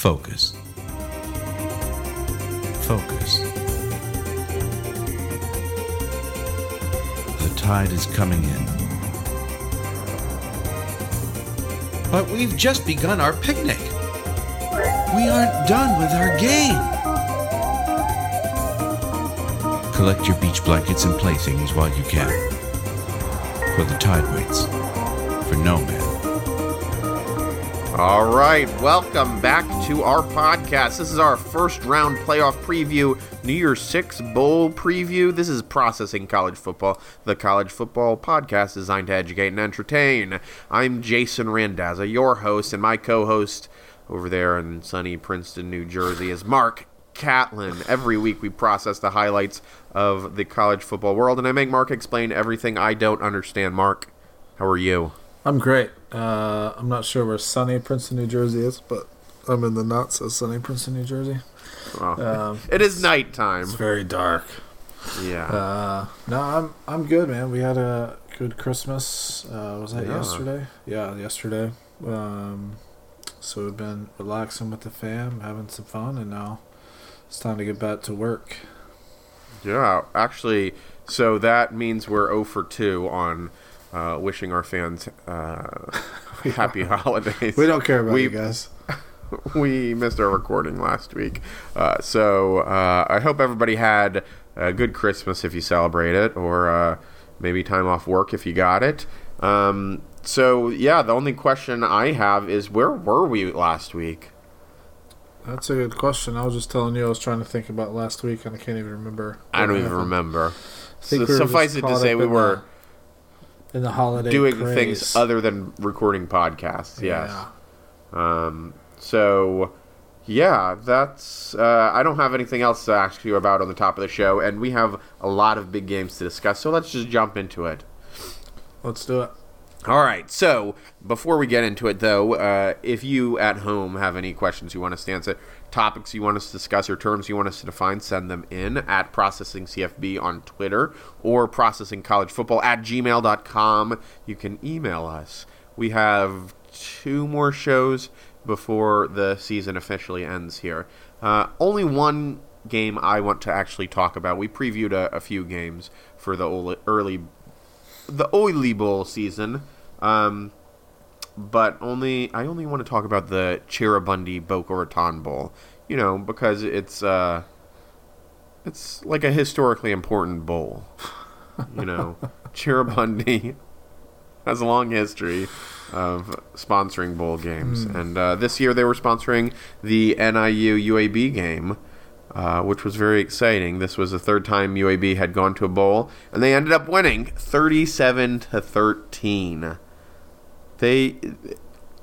Focus. 0.00 0.54
Focus. 2.86 3.38
The 7.36 7.52
tide 7.54 7.92
is 7.92 8.06
coming 8.06 8.42
in. 8.42 8.64
But 12.10 12.30
we've 12.30 12.56
just 12.56 12.86
begun 12.86 13.20
our 13.20 13.34
picnic. 13.34 13.78
We 15.14 15.28
aren't 15.28 15.68
done 15.68 16.00
with 16.00 16.12
our 16.12 16.34
game. 16.38 16.80
Collect 19.92 20.26
your 20.26 20.40
beach 20.40 20.64
blankets 20.64 21.04
and 21.04 21.12
playthings 21.20 21.74
while 21.74 21.94
you 21.94 22.04
can. 22.04 22.30
For 23.76 23.84
the 23.84 23.98
tide 24.00 24.24
waits 24.34 24.64
for 25.46 25.56
no 25.56 25.76
man. 25.84 25.99
All 28.00 28.34
right, 28.34 28.66
welcome 28.80 29.42
back 29.42 29.66
to 29.86 30.02
our 30.02 30.22
podcast. 30.22 30.96
This 30.96 31.12
is 31.12 31.18
our 31.18 31.36
first 31.36 31.84
round 31.84 32.16
playoff 32.20 32.54
preview, 32.62 33.20
New 33.44 33.52
Year's 33.52 33.82
Six 33.82 34.22
Bowl 34.22 34.70
preview. 34.70 35.36
This 35.36 35.50
is 35.50 35.60
Processing 35.60 36.26
College 36.26 36.56
Football, 36.56 36.98
the 37.24 37.36
college 37.36 37.70
football 37.70 38.16
podcast 38.16 38.72
designed 38.72 39.08
to 39.08 39.12
educate 39.12 39.48
and 39.48 39.60
entertain. 39.60 40.40
I'm 40.70 41.02
Jason 41.02 41.48
Randazza, 41.48 42.10
your 42.10 42.36
host, 42.36 42.72
and 42.72 42.80
my 42.80 42.96
co 42.96 43.26
host 43.26 43.68
over 44.08 44.30
there 44.30 44.58
in 44.58 44.80
sunny 44.80 45.18
Princeton, 45.18 45.68
New 45.68 45.84
Jersey 45.84 46.30
is 46.30 46.42
Mark 46.42 46.86
Catlin. 47.12 47.82
Every 47.86 48.16
week 48.16 48.40
we 48.40 48.48
process 48.48 48.98
the 48.98 49.10
highlights 49.10 49.60
of 49.92 50.36
the 50.36 50.46
college 50.46 50.82
football 50.82 51.14
world, 51.14 51.36
and 51.36 51.46
I 51.46 51.52
make 51.52 51.68
Mark 51.68 51.90
explain 51.90 52.32
everything 52.32 52.78
I 52.78 52.94
don't 52.94 53.20
understand. 53.20 53.74
Mark, 53.74 54.10
how 54.56 54.64
are 54.64 54.78
you? 54.78 55.12
I'm 55.44 55.58
great. 55.58 55.90
Uh, 56.12 56.72
I'm 56.76 56.88
not 56.88 57.04
sure 57.04 57.24
where 57.24 57.38
sunny 57.38 57.78
Princeton, 57.78 58.16
New 58.16 58.26
Jersey 58.26 58.60
is, 58.60 58.80
but 58.80 59.08
I'm 59.48 59.62
in 59.64 59.74
the 59.74 59.84
not 59.84 60.12
so 60.12 60.28
sunny 60.28 60.58
Princeton, 60.58 60.94
New 60.94 61.04
Jersey. 61.04 61.38
Well, 62.00 62.20
Um, 62.20 62.60
it 62.70 62.82
is 62.82 63.00
nighttime. 63.02 63.62
It's 63.62 63.74
very 63.74 64.04
dark. 64.04 64.44
Yeah. 65.22 65.46
Uh, 65.46 66.06
no, 66.28 66.40
I'm 66.40 66.74
I'm 66.86 67.06
good, 67.06 67.28
man. 67.28 67.50
We 67.50 67.60
had 67.60 67.76
a 67.78 68.18
good 68.38 68.56
Christmas. 68.58 69.46
Uh, 69.46 69.78
was 69.80 69.94
that 69.94 70.06
Yeah. 70.06 70.16
yesterday? 70.16 70.66
Yeah, 70.84 71.14
yesterday. 71.16 71.72
Um, 72.06 72.76
so 73.40 73.64
we've 73.64 73.76
been 73.76 74.08
relaxing 74.18 74.70
with 74.70 74.80
the 74.80 74.90
fam, 74.90 75.40
having 75.40 75.68
some 75.68 75.84
fun, 75.86 76.18
and 76.18 76.28
now 76.30 76.58
it's 77.28 77.38
time 77.38 77.56
to 77.58 77.64
get 77.64 77.78
back 77.78 78.02
to 78.02 78.14
work. 78.14 78.56
Yeah, 79.64 80.02
actually, 80.14 80.74
so 81.06 81.38
that 81.38 81.74
means 81.74 82.08
we're 82.08 82.28
0 82.28 82.44
for 82.44 82.62
2 82.62 83.08
on 83.08 83.50
uh, 83.92 84.18
wishing 84.20 84.52
our 84.52 84.62
fans 84.62 85.08
uh, 85.26 85.66
happy 86.54 86.84
holidays. 86.84 87.56
We 87.56 87.66
don't 87.66 87.84
care 87.84 88.00
about 88.00 88.14
We- 88.14 88.24
you 88.24 88.30
guys. 88.30 88.68
we 89.54 89.94
missed 89.94 90.18
our 90.18 90.28
recording 90.30 90.80
last 90.80 91.14
week. 91.14 91.40
Uh, 91.76 92.00
so 92.00 92.58
uh, 92.58 93.06
I 93.08 93.20
hope 93.20 93.40
everybody 93.40 93.76
had 93.76 94.24
a 94.56 94.72
good 94.72 94.92
Christmas 94.92 95.44
if 95.44 95.54
you 95.54 95.60
celebrate 95.60 96.14
it, 96.16 96.36
or 96.36 96.68
uh, 96.68 96.98
maybe 97.38 97.62
time 97.62 97.86
off 97.86 98.06
work 98.06 98.34
if 98.34 98.44
you 98.44 98.52
got 98.52 98.82
it. 98.82 99.06
Um, 99.40 100.02
so, 100.22 100.68
yeah, 100.68 101.00
the 101.02 101.14
only 101.14 101.32
question 101.32 101.82
I 101.82 102.12
have 102.12 102.50
is 102.50 102.68
where 102.70 102.90
were 102.90 103.26
we 103.26 103.50
last 103.52 103.94
week? 103.94 104.30
That's 105.46 105.70
a 105.70 105.74
good 105.74 105.96
question. 105.96 106.36
I 106.36 106.44
was 106.44 106.54
just 106.54 106.70
telling 106.70 106.94
you, 106.96 107.06
I 107.06 107.08
was 107.08 107.18
trying 107.18 107.38
to 107.38 107.44
think 107.44 107.68
about 107.70 107.94
last 107.94 108.22
week, 108.22 108.44
and 108.44 108.54
I 108.54 108.58
can't 108.58 108.76
even 108.78 108.90
remember. 108.90 109.38
I 109.54 109.60
don't 109.60 109.70
even 109.76 109.82
happened. 109.84 110.00
remember. 110.00 110.52
So 111.00 111.16
think 111.16 111.28
we 111.28 111.34
were 111.34 111.38
suffice 111.46 111.74
it 111.76 111.80
to 111.82 111.96
say, 111.96 112.14
we 112.14 112.26
were 112.26 112.56
the, 112.56 112.62
in 113.72 113.82
the 113.82 113.92
holiday 113.92 114.30
doing 114.30 114.56
craze. 114.56 114.74
things 114.74 115.16
other 115.16 115.40
than 115.40 115.72
recording 115.78 116.26
podcasts. 116.26 117.00
Yes. 117.00 117.30
Yeah. 117.30 117.46
Um, 118.12 118.74
so, 118.98 119.72
yeah, 120.26 120.76
that's. 120.82 121.54
Uh, 121.54 121.90
I 121.92 122.02
don't 122.02 122.16
have 122.16 122.34
anything 122.34 122.62
else 122.62 122.84
to 122.86 122.92
ask 122.92 123.24
you 123.24 123.36
about 123.36 123.60
on 123.60 123.68
the 123.68 123.74
top 123.74 123.96
of 123.96 124.02
the 124.02 124.08
show, 124.08 124.40
and 124.40 124.60
we 124.60 124.70
have 124.70 125.00
a 125.20 125.28
lot 125.28 125.58
of 125.58 125.72
big 125.72 125.86
games 125.86 126.18
to 126.18 126.24
discuss. 126.24 126.60
So 126.60 126.70
let's 126.70 126.92
just 126.92 127.08
jump 127.08 127.36
into 127.36 127.66
it. 127.66 127.84
Let's 128.82 129.04
do 129.04 129.22
it. 129.22 129.30
All 129.86 130.04
right. 130.04 130.30
So 130.30 130.74
before 131.06 131.38
we 131.38 131.46
get 131.46 131.64
into 131.64 131.86
it, 131.86 132.00
though, 132.00 132.34
uh, 132.34 132.74
if 132.82 133.02
you 133.02 133.38
at 133.38 133.58
home 133.58 133.96
have 133.96 134.14
any 134.14 134.34
questions 134.34 134.74
you 134.74 134.80
want 134.80 134.92
us 134.94 135.04
to 135.04 135.12
answer, 135.12 135.38
topics 135.70 136.14
you 136.14 136.22
want 136.22 136.36
us 136.36 136.46
to 136.46 136.52
discuss, 136.52 136.90
or 136.90 136.96
terms 136.96 137.28
you 137.28 137.36
want 137.36 137.48
us 137.48 137.60
to 137.60 137.66
define, 137.66 138.00
send 138.00 138.30
them 138.30 138.44
in 138.50 138.78
at 138.78 139.12
processingcfb 139.12 140.20
on 140.22 140.42
Twitter 140.42 140.92
or 141.22 141.48
processingcollegefootball 141.48 142.62
at 142.62 142.80
gmail.com. 142.80 144.00
You 144.26 144.36
can 144.36 144.58
email 144.64 145.06
us. 145.06 145.46
We 145.76 145.90
have 145.90 146.54
two 146.72 147.26
more 147.26 147.52
shows 147.52 148.10
before 148.44 149.08
the 149.08 149.36
season 149.36 149.76
officially 149.76 150.24
ends 150.24 150.58
here. 150.58 150.86
Uh, 151.22 151.48
only 151.58 151.84
one 151.84 152.40
game 152.68 152.98
I 152.98 153.20
want 153.20 153.40
to 153.42 153.52
actually 153.52 153.88
talk 153.88 154.16
about. 154.16 154.38
We 154.38 154.48
previewed 154.48 154.92
a, 154.92 155.14
a 155.14 155.20
few 155.20 155.44
games 155.44 155.90
for 156.16 156.36
the 156.36 156.78
early 156.86 157.20
the 158.06 158.28
Oily 158.34 158.72
Bowl 158.72 159.04
season, 159.04 159.62
um, 160.00 160.52
but 161.50 161.76
only 161.80 162.32
I 162.34 162.46
only 162.46 162.66
want 162.66 162.84
to 162.84 162.88
talk 162.88 163.04
about 163.04 163.28
the 163.28 163.60
Cheribundi 163.68 164.44
Boca 164.44 164.74
Raton 164.74 165.22
Bowl. 165.22 165.52
You 165.88 165.96
know, 165.96 166.18
because 166.18 166.62
it's 166.62 167.02
uh, 167.02 167.42
it's 168.64 169.04
like 169.04 169.24
a 169.24 169.32
historically 169.32 169.90
important 169.90 170.46
bowl. 170.46 170.84
You 171.76 171.84
know, 171.84 172.16
Cheribundi 172.54 173.56
has 174.46 174.60
a 174.60 174.66
long 174.66 174.90
history 174.90 175.44
of 175.92 176.40
sponsoring 176.54 177.16
bowl 177.18 177.36
games, 177.36 177.84
and 177.84 178.16
uh, 178.16 178.36
this 178.36 178.60
year 178.60 178.72
they 178.72 178.84
were 178.84 178.94
sponsoring 178.94 179.52
the 179.82 180.14
NIU 180.16 180.94
UAB 180.94 181.34
game 181.34 181.76
uh, 182.34 182.62
which 182.62 182.84
was 182.84 182.96
very 182.96 183.20
exciting. 183.20 183.78
This 183.78 183.98
was 183.98 184.12
the 184.12 184.18
third 184.18 184.44
time 184.44 184.74
UAB 184.74 185.16
had 185.16 185.32
gone 185.32 185.54
to 185.54 185.64
a 185.64 185.68
bowl, 185.68 186.10
and 186.32 186.42
they 186.42 186.54
ended 186.54 186.72
up 186.72 186.88
winning 186.88 187.26
37 187.26 188.40
to 188.40 188.60
13. 188.60 189.78
They 190.80 191.16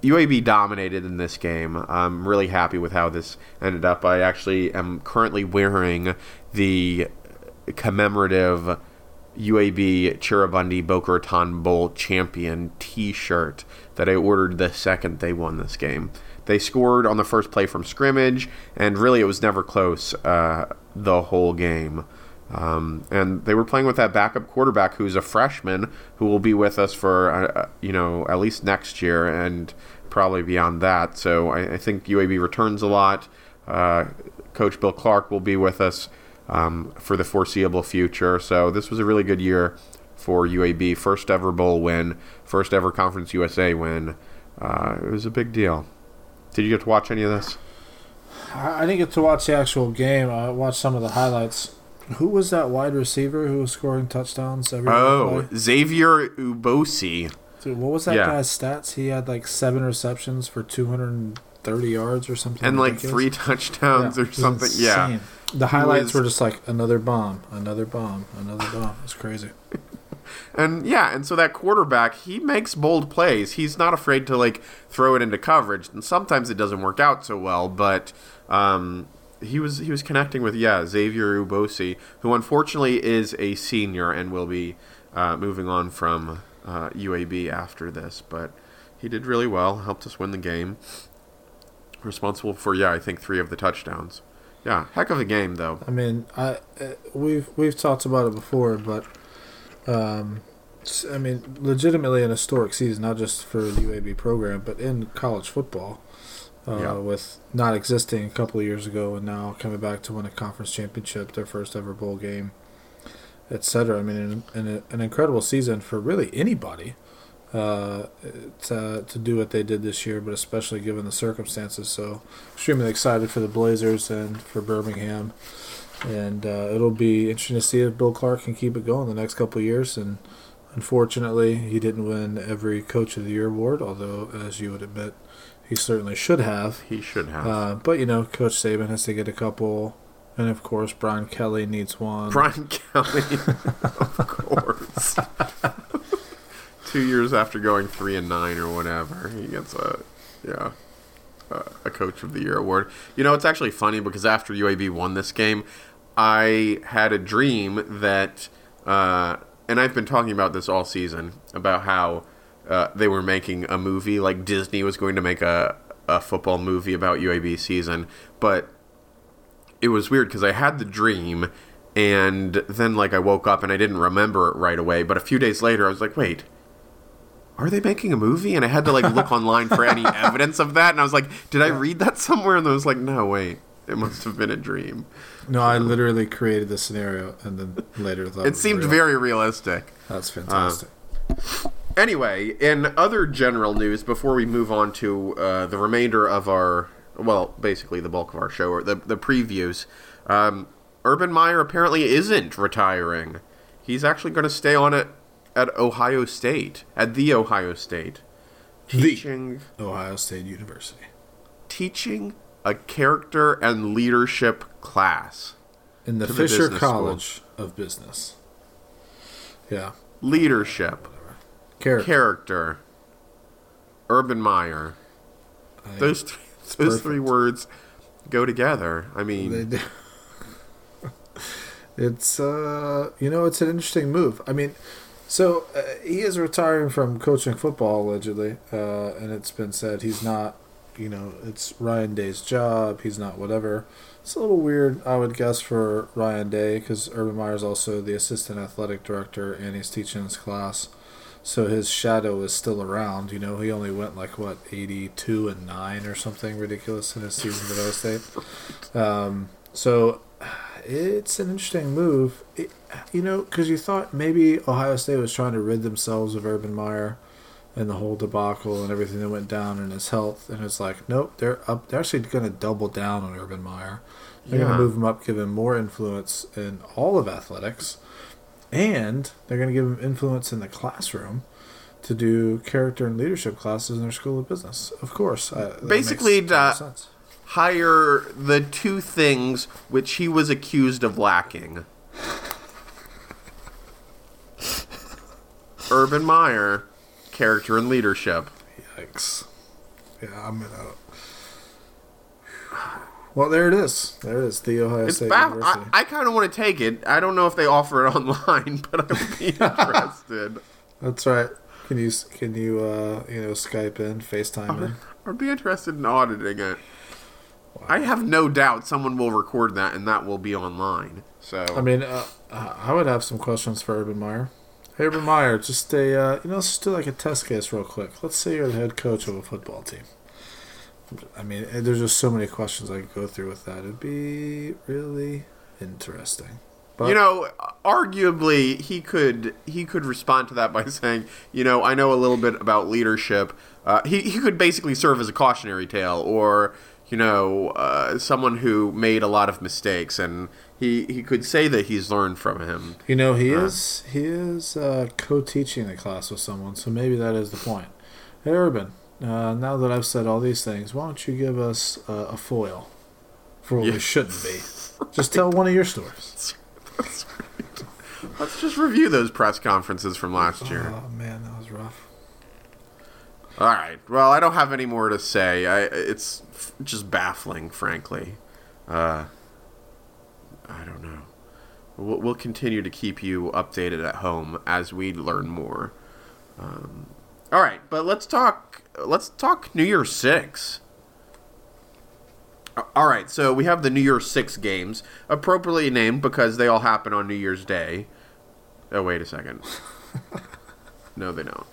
UAB 0.02 0.44
dominated 0.44 1.04
in 1.04 1.18
this 1.18 1.38
game. 1.38 1.84
I'm 1.90 2.28
really 2.28 2.48
happy 2.48 2.78
with 2.78 2.94
how 2.94 3.10
this 3.10 3.38
ended 3.62 3.84
up. 3.84 4.06
I 4.06 4.22
actually 4.22 4.74
am 4.74 5.02
currently 5.02 5.44
wearing 5.44 6.16
the 6.54 7.08
commemorative 7.76 8.80
UAB 9.38 10.18
Cheribundi 10.20 10.86
Boca 10.86 11.14
Raton 11.14 11.62
Bowl 11.62 11.90
champion 11.92 12.72
T-shirt 12.80 13.66
that 13.96 14.08
I 14.08 14.16
ordered 14.16 14.58
the 14.58 14.72
second 14.72 15.20
they 15.20 15.34
won 15.34 15.58
this 15.58 15.78
game. 15.78 16.12
They 16.46 16.60
scored 16.60 17.06
on 17.06 17.18
the 17.18 17.26
first 17.26 17.52
play 17.52 17.66
from 17.66 17.84
scrimmage, 17.84 18.48
and 18.76 18.98
really 18.98 19.20
it 19.20 19.26
was 19.26 19.42
never 19.42 19.64
close 19.64 20.14
uh, 20.24 20.74
the 20.96 21.24
whole 21.24 21.54
game. 21.54 22.06
Um, 22.53 23.06
and 23.12 23.44
they 23.46 23.53
were 23.53 23.66
playing 23.66 23.85
with 23.85 23.97
that 23.97 24.13
backup 24.13 24.47
quarterback 24.47 24.96
who's 24.96 25.16
a 25.16 25.22
freshman 25.22 25.91
who 26.16 26.25
will 26.25 26.40
be 26.40 26.53
with 26.53 26.80
us 26.80 26.94
for 26.94 27.30
uh, 27.30 27.69
you 27.81 27.91
know 27.91 28.25
at 28.30 28.40
least 28.40 28.63
next 28.63 29.02
year 29.02 29.28
and 29.28 29.74
probably 30.09 30.44
beyond 30.44 30.81
that. 30.81 31.18
So 31.18 31.50
I, 31.50 31.74
I 31.74 31.78
think 31.78 32.06
UAB 32.06 32.41
returns 32.41 32.81
a 32.81 32.88
lot. 32.88 33.28
Uh, 33.68 34.06
Coach 34.53 34.80
Bill 34.80 34.94
Clark 34.94 35.30
will 35.30 35.41
be 35.41 35.57
with 35.57 35.81
us 35.81 36.09
um, 36.47 36.94
for 36.97 37.18
the 37.18 37.24
foreseeable 37.24 37.84
future. 37.84 38.40
So 38.40 38.72
this 38.72 38.90
was 38.90 39.00
a 39.00 39.06
really 39.06 39.24
good 39.24 39.41
year 39.41 39.78
for 40.16 40.47
UAB. 40.47 40.97
First 40.97 41.30
ever 41.30 41.52
bowl 41.52 41.81
win, 41.81 42.18
first 42.44 42.74
ever 42.74 42.91
Conference 42.91 43.34
USA 43.34 43.74
win. 43.74 44.16
Uh, 44.59 44.97
it 45.03 45.12
was 45.12 45.25
a 45.25 45.30
big 45.30 45.52
deal. 45.52 45.86
Did 46.53 46.63
you 46.63 46.69
get 46.69 46.81
to 46.81 46.90
watch 46.90 47.12
any 47.12 47.24
of 47.24 47.30
this? 47.30 47.57
I 48.53 48.84
I 48.84 48.86
didn't 48.86 48.97
get 48.97 49.12
to 49.12 49.22
watch 49.22 49.46
the 49.46 49.53
actual 49.53 49.91
game. 49.91 50.30
I 50.30 50.50
watched 50.50 50.80
some 50.80 50.96
of 50.96 51.02
the 51.02 51.09
highlights. 51.09 51.77
Who 52.16 52.29
was 52.29 52.50
that 52.51 52.69
wide 52.69 52.94
receiver 52.94 53.47
who 53.47 53.59
was 53.59 53.72
scoring 53.72 54.07
touchdowns 54.07 54.72
every 54.72 54.90
Oh, 54.90 55.45
play? 55.50 55.57
Xavier 55.57 56.29
Ubosi. 56.29 57.34
Dude, 57.62 57.78
what 57.78 57.91
was 57.91 58.06
that 58.06 58.16
yeah. 58.16 58.25
guy's 58.28 58.47
stats? 58.50 58.94
He 58.94 59.07
had 59.07 59.28
like 59.28 59.45
seven 59.47 59.84
receptions 59.84 60.47
for 60.47 60.63
230 60.63 61.90
yards 61.90 62.29
or 62.29 62.35
something. 62.35 62.63
And 62.66 62.79
like 62.79 63.00
three 63.00 63.29
touchdowns 63.29 64.15
Yeah, 64.18 64.24
or 64.24 64.25
it 64.25 64.30
was 64.30 64.38
something. 64.38 64.69
Yeah. 64.75 65.19
The 65.54 65.68
highlights 65.68 66.06
was- 66.06 66.13
were 66.15 66.24
just 66.24 66.39
like 66.42 66.62
another 66.68 67.00
bomb, 67.00 67.42
another 67.51 67.86
bomb, 67.86 68.25
another 68.39 68.69
bomb. 68.71 68.95
It's 69.03 69.13
crazy. 69.13 69.50
And 70.53 70.86
yeah, 70.86 71.15
and 71.15 71.25
so 71.25 71.38
that 71.38 71.53
quarterback, 71.53 72.13
he 72.15 72.38
makes 72.39 72.75
bold 72.75 73.10
plays. 73.10 73.53
He's 73.53 73.77
not 73.77 73.94
afraid 73.94 74.27
to 74.27 74.36
like 74.36 74.62
throw 74.89 75.15
it 75.15 75.21
into 75.21 75.38
coverage. 75.38 75.88
And 75.94 76.03
sometimes 76.03 76.50
it 76.50 76.57
doesn't 76.57 76.81
work 76.81 77.00
out 77.00 77.25
so 77.25 77.38
well, 77.38 77.69
but 77.69 78.12
um, 78.50 79.07
he 79.42 79.60
was 79.60 79.80
he 79.80 79.92
was 79.92 80.04
connecting 80.04 80.42
with 80.42 80.56
yeah 80.56 80.86
Xavier 80.86 81.44
Ubosi, 81.44 81.98
who 82.22 82.34
unfortunately 82.34 83.04
is 83.04 83.36
a 83.39 83.56
senior 83.56 84.12
and 84.12 84.31
will 84.31 84.48
be 84.48 84.75
uh, 85.13 85.38
moving 85.38 85.68
on 85.68 85.89
from 85.89 86.42
uh, 86.66 86.89
UAB 86.89 87.51
after 87.51 87.92
this. 87.92 88.22
But 88.28 88.51
he 89.00 89.10
did 89.10 89.25
really 89.25 89.48
well, 89.48 89.80
helped 89.80 90.06
us 90.06 90.19
win 90.19 90.31
the 90.31 90.38
game. 90.38 90.78
Responsible 92.04 92.54
for 92.54 92.74
yeah, 92.74 92.92
I 92.92 93.00
think 93.00 93.22
three 93.22 93.39
of 93.39 93.50
the 93.50 93.56
touchdowns. 93.56 94.22
Yeah, 94.66 94.88
heck 94.94 95.10
of 95.10 95.19
a 95.19 95.25
game 95.25 95.56
though. 95.56 95.80
I 95.88 95.92
mean, 95.92 96.25
I 96.36 96.60
uh, 96.80 96.94
we've 97.13 97.50
we've 97.56 97.78
talked 97.78 98.06
about 98.06 98.28
it 98.28 98.36
before, 98.36 98.78
but 98.78 99.06
um, 99.88 100.42
I 101.12 101.18
mean, 101.18 101.57
legitimately 101.60 102.24
an 102.24 102.30
historic 102.30 102.74
season, 102.74 103.01
not 103.01 103.18
just 103.18 103.45
for 103.45 103.62
the 103.62 103.81
UAB 103.81 104.18
program, 104.18 104.62
but 104.66 104.80
in 104.80 105.07
college 105.07 105.50
football. 105.50 106.01
Uh, 106.68 106.78
Yeah. 106.78 106.94
with 106.94 107.38
not 107.54 107.75
existing 107.75 108.25
a 108.25 108.30
couple 108.30 108.60
of 108.60 108.66
years 108.66 108.86
ago 108.88 109.16
and 109.16 109.25
now 109.25 109.56
coming 109.60 109.78
back 109.80 110.02
to 110.04 110.14
win 110.14 110.25
a 110.25 110.30
conference 110.30 110.72
championship, 110.72 111.31
their 111.34 111.46
first 111.46 111.75
ever 111.75 111.94
bowl 111.94 112.18
game, 112.18 112.52
etc. 113.50 114.00
I 114.00 114.04
mean, 114.04 114.44
an, 114.54 114.68
an, 114.68 114.84
an 114.90 115.02
incredible 115.02 115.42
season 115.42 115.80
for 115.81 116.00
really 116.00 116.30
anybody 116.34 116.96
uh, 117.54 118.08
to, 118.64 119.06
to 119.08 119.19
do 119.19 119.38
what 119.38 119.52
they 119.52 119.64
did 119.64 119.81
this 119.81 120.06
year, 120.06 120.19
but 120.19 120.34
especially 120.34 120.81
given 120.81 121.06
the 121.06 121.12
circumstances. 121.14 121.88
So, 121.88 122.22
extremely 122.54 122.90
excited 122.90 123.31
for 123.31 123.40
the 123.40 123.48
Blazers 123.48 124.12
and 124.12 124.42
for 124.42 124.62
Birmingham. 124.62 125.34
And 126.06 126.46
uh, 126.46 126.70
it'll 126.74 126.92
be 126.92 127.30
interesting 127.31 127.56
to 127.56 127.62
see 127.62 127.80
if 127.81 127.98
Bill 127.98 128.12
Clark 128.12 128.44
can 128.44 128.54
keep 128.54 128.75
it 128.75 128.86
going 128.86 129.08
the 129.08 129.16
next 129.20 129.36
couple 129.36 129.60
of 129.60 129.66
years. 129.66 129.98
And 129.98 130.18
unfortunately, 130.75 131.56
he 131.56 131.80
didn't 131.80 132.06
win 132.08 132.38
every 132.38 132.81
Coach 132.81 133.18
of 133.18 133.24
the 133.25 133.31
Year 133.31 133.48
award, 133.48 133.81
although, 133.81 134.30
as 134.46 134.60
you 134.60 134.72
would 134.74 134.84
admit, 134.84 135.13
he 135.68 135.75
certainly 135.75 136.16
should 136.16 136.40
have. 136.40 136.81
He 136.81 137.02
should 137.02 137.28
have. 137.28 137.48
Uh, 137.48 137.75
but, 137.75 138.00
you 138.00 138.06
know, 138.06 138.24
Coach 138.24 138.54
Saban 138.54 138.90
has 138.90 139.04
to 139.04 139.14
get 139.14 139.28
a 139.28 139.34
couple. 139.34 139.98
And, 140.38 140.50
of 140.50 140.64
course, 140.64 140.94
Brian 140.94 141.25
Kelly 141.25 141.66
needs 141.66 142.00
one. 142.00 142.30
Brian 142.30 142.68
Kelly, 142.69 143.24
of 143.84 144.18
course. 144.18 145.18
Two 146.88 147.06
years 147.06 147.34
after 147.34 147.60
going 147.60 147.88
three 147.88 148.16
and 148.16 148.30
nine 148.30 148.58
or 148.58 148.74
whatever, 148.74 149.28
he 149.30 149.48
gets 149.48 149.74
a 149.74 150.00
yeah 150.48 150.72
a, 151.52 151.72
a 151.86 151.90
coach 151.90 152.24
of 152.24 152.34
the 152.34 152.42
year 152.42 152.58
award. 152.58 152.90
You 153.16 153.24
know, 153.24 153.34
it's 153.34 153.46
actually 153.46 153.72
funny 153.72 154.00
because 154.00 154.25
after 154.25 154.54
UAB 154.54 154.90
won 154.90 155.13
this 155.13 155.31
game, 155.31 155.63
I 156.16 156.80
had 156.86 157.13
a 157.13 157.18
dream 157.18 157.84
that, 158.00 158.50
uh, 158.86 159.38
and 159.68 159.80
I've 159.80 159.94
been 159.94 160.06
talking 160.06 160.31
about 160.31 160.54
this 160.54 160.70
all 160.70 160.86
season 160.86 161.34
about 161.54 161.84
how 161.84 162.24
uh, 162.69 162.90
they 162.96 163.08
were 163.08 163.22
making 163.22 163.66
a 163.69 163.78
movie, 163.78 164.19
like 164.19 164.46
Disney 164.46 164.84
was 164.84 164.98
going 164.98 165.16
to 165.16 165.22
make 165.22 165.42
a 165.42 165.75
a 166.10 166.22
football 166.22 166.58
movie 166.58 166.94
about 166.94 167.19
UAB 167.19 167.60
season, 167.60 168.08
but 168.40 168.69
it 169.81 169.90
was 169.90 170.10
weird 170.10 170.30
because 170.30 170.44
I 170.44 170.54
had 170.54 170.80
the 170.80 170.86
dream, 170.86 171.52
and 171.96 172.54
then 172.69 172.96
like 172.96 173.14
I 173.14 173.19
woke 173.19 173.46
up 173.46 173.62
and 173.64 173.72
I 173.72 173.78
didn't 173.78 173.98
remember 173.98 174.50
it 174.50 174.56
right 174.56 174.80
away. 174.80 175.04
But 175.04 175.18
a 175.18 175.19
few 175.19 175.38
days 175.38 175.62
later, 175.62 175.86
I 175.86 175.90
was 175.90 176.02
like, 176.02 176.16
wait. 176.18 176.44
Are 177.60 177.72
they 177.72 177.80
making 177.80 178.14
a 178.14 178.18
movie? 178.18 178.54
And 178.54 178.64
I 178.64 178.68
had 178.68 178.86
to 178.86 178.92
like 178.92 179.16
look 179.16 179.31
online 179.38 179.68
for 179.68 179.84
any 179.84 180.06
evidence 180.06 180.60
of 180.60 180.75
that, 180.75 180.92
and 180.92 181.00
I 181.00 181.04
was 181.04 181.12
like, 181.12 181.25
"Did 181.50 181.63
I 181.63 181.70
read 181.70 181.98
that 181.98 182.20
somewhere?" 182.20 182.56
And 182.56 182.68
I 182.68 182.72
was 182.72 182.86
like, 182.86 182.98
"No, 182.98 183.25
wait, 183.25 183.58
it 183.88 183.98
must 183.98 184.24
have 184.25 184.38
been 184.38 184.52
a 184.52 184.56
dream." 184.56 185.08
No, 185.50 185.62
I 185.63 185.80
literally 185.80 186.28
created 186.28 186.70
the 186.70 186.78
scenario 186.78 187.36
and 187.44 187.58
then 187.58 187.78
later 187.98 188.30
thought 188.30 188.46
It 188.46 188.52
was 188.52 188.62
seemed 188.62 188.81
real. 188.81 188.90
very 188.90 189.18
realistic. 189.18 189.92
That's 190.08 190.30
fantastic. 190.30 190.90
Anyway, 191.98 192.50
in 192.60 192.94
other 192.96 193.26
general 193.26 193.74
news, 193.74 194.04
before 194.04 194.36
we 194.36 194.46
move 194.46 194.72
on 194.72 194.94
to 194.94 195.36
uh, 195.36 195.66
the 195.66 195.78
remainder 195.80 196.28
of 196.28 196.48
our, 196.48 196.90
well, 197.18 197.56
basically 197.60 198.00
the 198.00 198.08
bulk 198.10 198.34
of 198.36 198.40
our 198.40 198.50
show, 198.50 198.70
or 198.70 198.84
the, 198.84 198.96
the 198.96 199.18
previews, 199.18 199.88
um, 200.28 200.68
Urban 201.04 201.32
Meyer 201.34 201.60
apparently 201.60 202.04
isn't 202.04 202.56
retiring. 202.58 203.38
He's 203.82 204.04
actually 204.04 204.32
going 204.32 204.44
to 204.44 204.50
stay 204.50 204.76
on 204.76 204.94
it 204.94 205.08
at 205.56 205.76
Ohio 205.76 206.24
State, 206.26 206.84
at 206.96 207.16
the 207.16 207.34
Ohio 207.34 207.74
State, 207.74 208.22
The- 208.90 209.02
teaching 209.02 209.62
Ohio 209.80 210.16
State 210.18 210.46
University. 210.46 211.06
teaching 211.68 212.36
a 212.64 212.76
character 212.76 213.54
and 213.54 213.94
leadership 213.96 214.66
class. 214.82 215.56
In 216.06 216.20
the 216.20 216.28
To 216.28 216.34
the 216.34 216.44
Fisher 216.44 216.66
school. 216.68 216.78
College 216.80 217.42
of 217.58 217.76
Business. 217.76 218.36
Yeah. 219.70 219.92
Leadership, 220.22 221.08
Character. 221.79 222.06
character, 222.06 222.79
Urban 224.09 224.41
Meyer. 224.41 224.95
I 225.85 226.00
Those 226.00 226.24
th- 226.24 226.38
those 226.75 226.75
perfect. 226.75 227.03
three 227.03 227.19
words 227.19 227.68
go 228.29 228.45
together. 228.45 229.07
I 229.15 229.24
mean, 229.24 229.79
it's 231.97 232.39
uh 232.39 233.12
you 233.19 233.29
know 233.29 233.45
it's 233.45 233.62
an 233.62 233.69
interesting 233.69 234.12
move. 234.12 234.41
I 234.47 234.53
mean, 234.53 234.75
so 235.27 235.65
uh, 235.75 235.81
he 236.03 236.21
is 236.21 236.38
retiring 236.39 236.89
from 236.89 237.19
coaching 237.19 237.56
football 237.56 238.09
allegedly, 238.09 238.57
uh, 238.71 239.13
and 239.15 239.31
it's 239.31 239.51
been 239.51 239.71
said 239.71 240.01
he's 240.01 240.24
not. 240.24 240.56
You 240.97 241.09
know, 241.09 241.35
it's 241.44 241.75
Ryan 241.79 242.15
Day's 242.15 242.41
job. 242.41 243.01
He's 243.01 243.19
not 243.19 243.38
whatever. 243.38 243.85
It's 244.24 244.33
a 244.33 244.39
little 244.39 244.57
weird, 244.57 245.06
I 245.06 245.15
would 245.18 245.35
guess, 245.38 245.62
for 245.62 246.07
Ryan 246.15 246.50
Day 246.50 246.79
because 246.79 247.07
Urban 247.13 247.35
Meyer 247.35 247.53
is 247.53 247.63
also 247.63 248.01
the 248.01 248.15
assistant 248.15 248.57
athletic 248.57 249.03
director 249.03 249.53
and 249.53 249.75
he's 249.75 249.91
teaching 249.91 250.24
his 250.24 250.38
class. 250.38 250.89
So 251.48 251.68
his 251.68 251.90
shadow 251.90 252.44
is 252.44 252.52
still 252.52 252.82
around. 252.82 253.32
You 253.32 253.40
know, 253.40 253.60
he 253.60 253.72
only 253.72 253.90
went 253.90 254.18
like 254.18 254.38
what 254.38 254.58
eighty-two 254.70 255.48
and 255.48 255.66
nine 255.66 256.06
or 256.06 256.14
something 256.14 256.58
ridiculous 256.58 257.16
in 257.16 257.22
his 257.22 257.36
season 257.36 257.72
at 257.72 257.80
Ohio 257.80 257.92
State. 257.92 258.22
Um, 258.94 259.48
so 259.72 260.20
it's 260.84 261.40
an 261.40 261.50
interesting 261.50 261.92
move. 261.92 262.44
It, 262.58 262.70
you 263.14 263.22
know, 263.22 263.44
because 263.44 263.70
you 263.70 263.78
thought 263.78 264.14
maybe 264.14 264.60
Ohio 264.68 264.98
State 264.98 265.16
was 265.16 265.32
trying 265.32 265.54
to 265.54 265.62
rid 265.62 265.84
themselves 265.84 266.36
of 266.36 266.46
Urban 266.46 266.74
Meyer 266.74 267.18
and 267.78 267.90
the 267.90 267.94
whole 267.94 268.18
debacle 268.18 268.84
and 268.84 268.92
everything 268.92 269.22
that 269.22 269.30
went 269.30 269.48
down 269.48 269.80
in 269.80 269.92
his 269.92 270.10
health, 270.10 270.50
and 270.50 270.62
it's 270.66 270.82
like, 270.82 271.08
nope, 271.08 271.32
they're 271.38 271.60
up. 271.72 271.88
They're 271.88 272.02
actually 272.02 272.24
going 272.24 272.44
to 272.44 272.50
double 272.50 272.90
down 272.90 273.24
on 273.24 273.40
Urban 273.40 273.64
Meyer. 273.64 274.02
They're 274.46 274.60
going 274.60 274.72
to 274.74 274.78
move 274.78 274.96
him 274.96 275.06
up, 275.06 275.26
give 275.26 275.38
him 275.38 275.54
more 275.54 275.78
influence 275.78 276.46
in 276.58 276.80
all 276.98 277.18
of 277.18 277.30
athletics, 277.30 278.00
and 278.72 279.31
they're 279.48 279.58
going 279.58 279.69
to 279.69 279.74
give 279.74 279.86
him 279.86 280.00
influence 280.02 280.52
in 280.52 280.60
the 280.60 280.68
classroom 280.68 281.44
to 282.04 282.14
do 282.14 282.60
character 282.60 283.08
and 283.08 283.18
leadership 283.18 283.58
classes 283.58 283.98
in 283.98 284.04
their 284.04 284.12
school 284.12 284.40
of 284.40 284.48
business. 284.48 284.92
Of 285.02 285.12
course, 285.14 285.52
uh, 285.52 285.80
Basically, 285.86 286.48
uh, 286.50 286.92
hire 287.46 288.25
the 288.36 288.62
two 288.62 289.02
things 289.02 289.66
which 289.90 290.14
he 290.14 290.28
was 290.28 290.50
accused 290.50 291.04
of 291.04 291.18
lacking. 291.18 291.86
Urban 295.90 296.24
Meyer, 296.24 296.84
character 297.31 297.78
and 297.78 297.88
leadership. 297.88 298.50
Yikes. 298.98 299.46
Yeah, 300.22 300.48
I'm 300.48 300.60
gonna. 300.62 300.92
Well, 303.38 303.50
there 303.50 303.68
it 303.68 303.75
is. 303.75 304.18
There 304.24 304.42
it 304.42 304.48
is. 304.48 304.62
The 304.62 304.81
Ohio 304.81 305.06
It's 305.06 305.18
State 305.18 305.30
baff- 305.30 305.50
University. 305.50 305.89
I, 305.94 306.00
I 306.00 306.04
kind 306.06 306.28
of 306.28 306.34
want 306.34 306.51
to 306.51 306.56
take 306.60 306.81
it. 306.81 307.06
I 307.06 307.19
don't 307.19 307.36
know 307.36 307.45
if 307.45 307.56
they 307.56 307.68
offer 307.68 308.07
it 308.07 308.10
online, 308.16 308.81
but 308.89 309.12
I 309.12 309.13
would 309.13 309.38
be 309.38 309.45
interested. 309.50 310.57
That's 311.04 311.24
right. 311.28 311.50
Can 311.88 312.00
you 312.00 312.10
can 312.31 312.56
you 312.56 312.80
uh 312.80 313.24
you 313.30 313.44
know 313.44 313.51
Skype 313.51 314.00
in, 314.00 314.22
FaceTime 314.22 314.81
in? 314.84 314.95
I'd 315.24 315.38
be 315.38 315.51
interested 315.51 315.94
in 315.94 316.04
auditing 316.04 316.57
it. 316.57 316.80
I 317.88 318.00
have 318.00 318.25
no 318.25 318.50
doubt 318.50 318.88
someone 318.88 319.18
will 319.18 319.30
record 319.30 319.75
that 319.75 319.94
and 319.94 320.08
that 320.08 320.25
will 320.25 320.39
be 320.39 320.56
online. 320.56 321.22
So 321.39 321.63
I 321.77 321.82
mean, 321.82 322.01
uh, 322.01 322.25
I 322.51 322.91
would 322.91 323.06
have 323.06 323.24
some 323.24 323.38
questions 323.38 323.84
for 323.84 324.01
Urban 324.01 324.17
Meyer. 324.17 324.50
Hey, 324.98 325.03
Urban 325.06 325.24
Meyer, 325.24 325.60
just 325.60 325.94
a 325.94 326.20
uh, 326.20 326.39
you 326.44 326.50
know, 326.50 326.56
let's 326.56 326.70
just 326.70 326.84
do 326.84 326.89
like 326.89 327.06
a 327.06 327.12
test 327.12 327.46
case 327.46 327.72
real 327.72 327.84
quick. 327.84 328.24
Let's 328.24 328.36
say 328.36 328.56
you're 328.56 328.70
the 328.70 328.74
head 328.74 328.98
coach 328.98 329.27
of 329.27 329.36
a 329.36 329.44
football 329.44 329.84
team. 329.84 330.01
I 331.38 331.44
mean, 331.44 331.66
eh, 331.72 331.80
there's 331.82 332.00
just 332.00 332.18
so 332.18 332.30
many 332.30 332.48
questions 332.48 332.92
I 332.92 333.00
could 333.02 333.14
go 333.14 333.28
through 333.28 333.50
with 333.50 333.66
that. 333.66 333.80
It'd 333.80 334.00
be 334.00 334.76
really 334.88 335.46
interesting. 335.80 336.60
But 336.98 337.10
you 337.10 337.14
know, 337.16 337.48
arguably 337.86 338.80
he 338.82 339.02
could 339.02 339.54
he 339.66 339.86
could 339.86 340.04
respond 340.06 340.48
to 340.50 340.54
that 340.56 340.74
by 340.74 340.86
saying, 340.88 341.26
you 341.52 341.64
know, 341.64 341.84
I 341.84 341.94
know 341.94 342.12
a 342.14 342.16
little 342.16 342.38
bit 342.38 342.60
about 342.60 342.88
leadership. 342.88 343.54
Uh, 343.86 344.02
he 344.06 344.22
he 344.22 344.40
could 344.40 344.58
basically 344.58 344.96
serve 344.96 345.20
as 345.22 345.30
a 345.30 345.34
cautionary 345.34 345.86
tale, 345.88 346.22
or 346.26 346.74
you 347.10 347.16
know, 347.18 347.70
uh, 347.70 348.18
someone 348.20 348.58
who 348.58 348.92
made 348.92 349.24
a 349.24 349.28
lot 349.28 349.48
of 349.48 349.62
mistakes, 349.62 350.20
and 350.20 350.50
he 350.80 351.06
he 351.06 351.24
could 351.24 351.46
say 351.46 351.68
that 351.70 351.86
he's 351.86 352.12
learned 352.12 352.38
from 352.40 352.60
him. 352.62 352.96
You 353.08 353.16
know, 353.16 353.36
he 353.36 353.56
Uh. 353.56 353.66
is 353.66 354.04
he 354.12 354.26
is 354.26 354.76
uh, 354.76 355.08
co-teaching 355.18 355.88
the 355.88 355.96
class 355.96 356.32
with 356.32 356.40
someone, 356.42 356.76
so 356.76 356.90
maybe 356.92 357.16
that 357.16 357.36
is 357.36 357.52
the 357.52 357.58
point. 357.58 357.88
Hey, 358.44 358.52
Urban, 358.52 358.92
uh, 359.21 359.53
now 359.53 359.77
that 359.77 359.91
I've 359.91 360.05
said 360.05 360.27
all 360.27 360.39
these 360.39 360.63
things, 360.63 360.93
why 360.93 361.05
don't 361.05 361.27
you 361.27 361.36
give 361.38 361.57
us 361.59 361.97
uh, 362.09 362.13
a 362.29 362.38
foil 362.38 362.89
for 363.62 363.77
what 363.79 363.88
Yeah. 363.88 363.93
we 363.93 364.00
shouldn't 364.00 364.41
be? 364.43 364.59
Just 365.12 365.33
tell 365.33 365.51
one 365.51 365.67
of 365.67 365.74
your 365.74 365.86
stories. 365.86 366.53
Let's 368.39 368.59
just 368.62 368.77
review 368.77 369.09
those 369.09 369.29
press 369.29 369.59
conferences 369.59 370.17
from 370.17 370.33
last 370.33 370.69
year. 370.71 370.91
Oh 370.95 371.07
man, 371.09 371.43
that 371.43 371.57
was 371.57 371.69
rough. 371.71 372.07
All 373.59 373.67
right. 373.67 373.97
Well, 374.09 374.31
I 374.31 374.39
don't 374.39 374.53
have 374.53 374.74
any 374.74 374.86
more 374.88 375.09
to 375.09 375.19
say. 375.19 375.65
I, 375.67 375.81
it's 375.81 376.41
f- 376.53 376.74
just 376.83 377.09
baffling, 377.12 377.69
frankly. 377.69 378.36
Uh, 378.88 379.25
I 380.67 380.83
don't 380.83 381.01
know. 381.03 381.21
We'll, 381.95 382.19
we'll 382.19 382.36
continue 382.36 382.81
to 382.81 382.89
keep 382.89 383.21
you 383.24 383.51
updated 383.53 384.03
at 384.07 384.15
home 384.17 384.59
as 384.65 384.91
we 384.93 385.13
learn 385.13 385.47
more. 385.47 385.93
Um, 386.59 387.07
all 387.51 387.62
right, 387.62 387.82
but 387.89 388.06
let's 388.06 388.25
talk. 388.25 388.84
Let's 389.04 389.30
talk 389.30 389.74
New 389.75 389.84
Year's 389.84 390.12
Six. 390.12 390.82
All 392.96 393.08
right, 393.08 393.30
so 393.30 393.54
we 393.54 393.63
have 393.66 393.82
the 393.82 393.89
New 393.89 394.01
Year's 394.01 394.30
Six 394.30 394.56
games, 394.58 395.01
appropriately 395.30 395.89
named 395.89 396.22
because 396.22 396.58
they 396.58 396.68
all 396.68 396.80
happen 396.80 397.12
on 397.13 397.27
New 397.27 397.34
Year's 397.36 397.66
Day. 397.66 398.06
Oh, 398.92 399.01
wait 399.01 399.22
a 399.22 399.25
second. 399.25 399.62
no, 401.16 401.32
they 401.32 401.44
don't. 401.44 401.66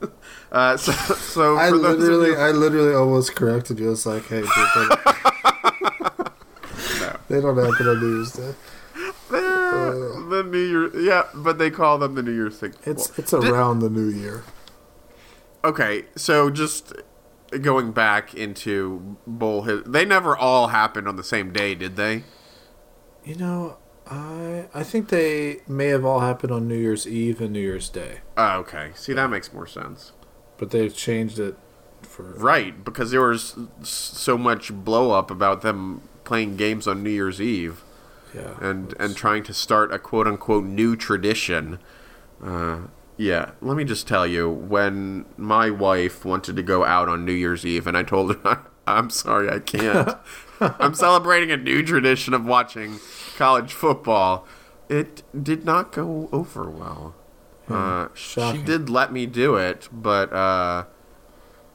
Uh, 0.52 0.76
so, 0.76 0.92
so 0.92 1.56
I 1.56 1.70
literally, 1.70 2.28
you- 2.30 2.36
I 2.36 2.52
literally 2.52 2.94
almost 2.94 3.34
corrected 3.34 3.80
you. 3.80 3.90
It's 3.90 4.06
like, 4.06 4.24
hey, 4.28 4.42
dude, 4.42 4.48
they, 4.78 4.88
they 7.28 7.40
don't 7.40 7.56
happen 7.58 7.88
on 7.88 8.00
New 8.00 8.14
Year's 8.16 8.32
Day. 8.32 8.54
Eh, 9.76 10.28
the 10.28 10.42
New 10.42 10.58
Year, 10.58 10.96
yeah, 11.00 11.24
but 11.34 11.58
they 11.58 11.70
call 11.70 11.98
them 11.98 12.14
the 12.14 12.22
New 12.22 12.32
Year's 12.34 12.58
thing. 12.58 12.74
It's 12.84 13.16
it's 13.18 13.32
around 13.32 13.78
the 13.80 13.90
New 13.90 14.08
Year. 14.08 14.42
okay. 15.64 16.04
So 16.16 16.50
just 16.50 16.92
going 17.60 17.92
back 17.92 18.34
into 18.34 19.16
bowl, 19.26 19.62
they 19.62 20.04
never 20.04 20.36
all 20.36 20.68
happened 20.68 21.08
on 21.08 21.16
the 21.16 21.24
same 21.24 21.52
day, 21.52 21.74
did 21.74 21.96
they? 21.96 22.24
You 23.24 23.36
know, 23.36 23.78
I 24.08 24.66
I 24.74 24.82
think 24.82 25.08
they 25.08 25.58
may 25.68 25.86
have 25.88 26.04
all 26.04 26.20
happened 26.20 26.52
on 26.52 26.66
New 26.68 26.76
Year's 26.78 27.06
Eve 27.06 27.40
and 27.40 27.52
New 27.52 27.60
Year's 27.60 27.88
Day, 27.88 28.18
Oh, 28.36 28.58
okay. 28.58 28.90
See, 28.94 29.12
that 29.12 29.30
makes 29.30 29.52
more 29.52 29.66
sense. 29.66 30.12
but 30.58 30.70
they've 30.70 30.94
changed 30.94 31.38
it 31.38 31.56
for 32.02 32.22
Right, 32.22 32.84
because 32.84 33.10
there 33.10 33.20
was 33.28 33.56
so 33.82 34.38
much 34.38 34.72
blow 34.72 35.10
up 35.12 35.30
about 35.30 35.62
them 35.62 36.02
playing 36.24 36.56
games 36.56 36.86
on 36.88 37.02
New 37.02 37.10
Year's 37.10 37.40
Eve 37.40 37.82
yeah. 38.36 38.56
and 38.60 38.94
and 38.98 39.16
trying 39.16 39.42
to 39.44 39.54
start 39.54 39.92
a 39.92 39.98
quote 39.98 40.26
unquote 40.26 40.64
new 40.64 40.96
tradition. 40.96 41.78
Uh, 42.42 42.88
yeah, 43.16 43.52
let 43.62 43.76
me 43.76 43.84
just 43.84 44.06
tell 44.06 44.26
you, 44.26 44.48
when 44.50 45.24
my 45.38 45.70
wife 45.70 46.24
wanted 46.24 46.56
to 46.56 46.62
go 46.62 46.84
out 46.84 47.08
on 47.08 47.24
New 47.24 47.32
Year's 47.32 47.64
Eve, 47.64 47.86
and 47.86 47.96
I 47.96 48.02
told 48.02 48.36
her, 48.36 48.66
"I'm 48.86 49.10
sorry, 49.10 49.48
I 49.48 49.58
can't. 49.58 50.16
I'm 50.60 50.94
celebrating 50.94 51.50
a 51.50 51.56
new 51.56 51.82
tradition 51.82 52.34
of 52.34 52.44
watching 52.44 53.00
college 53.36 53.72
football." 53.72 54.46
It 54.88 55.22
did 55.42 55.64
not 55.64 55.90
go 55.90 56.28
over 56.30 56.70
well. 56.70 57.16
Uh, 57.68 58.08
she 58.14 58.62
did 58.62 58.88
let 58.88 59.12
me 59.12 59.26
do 59.26 59.56
it, 59.56 59.88
but 59.90 60.32
uh, 60.32 60.84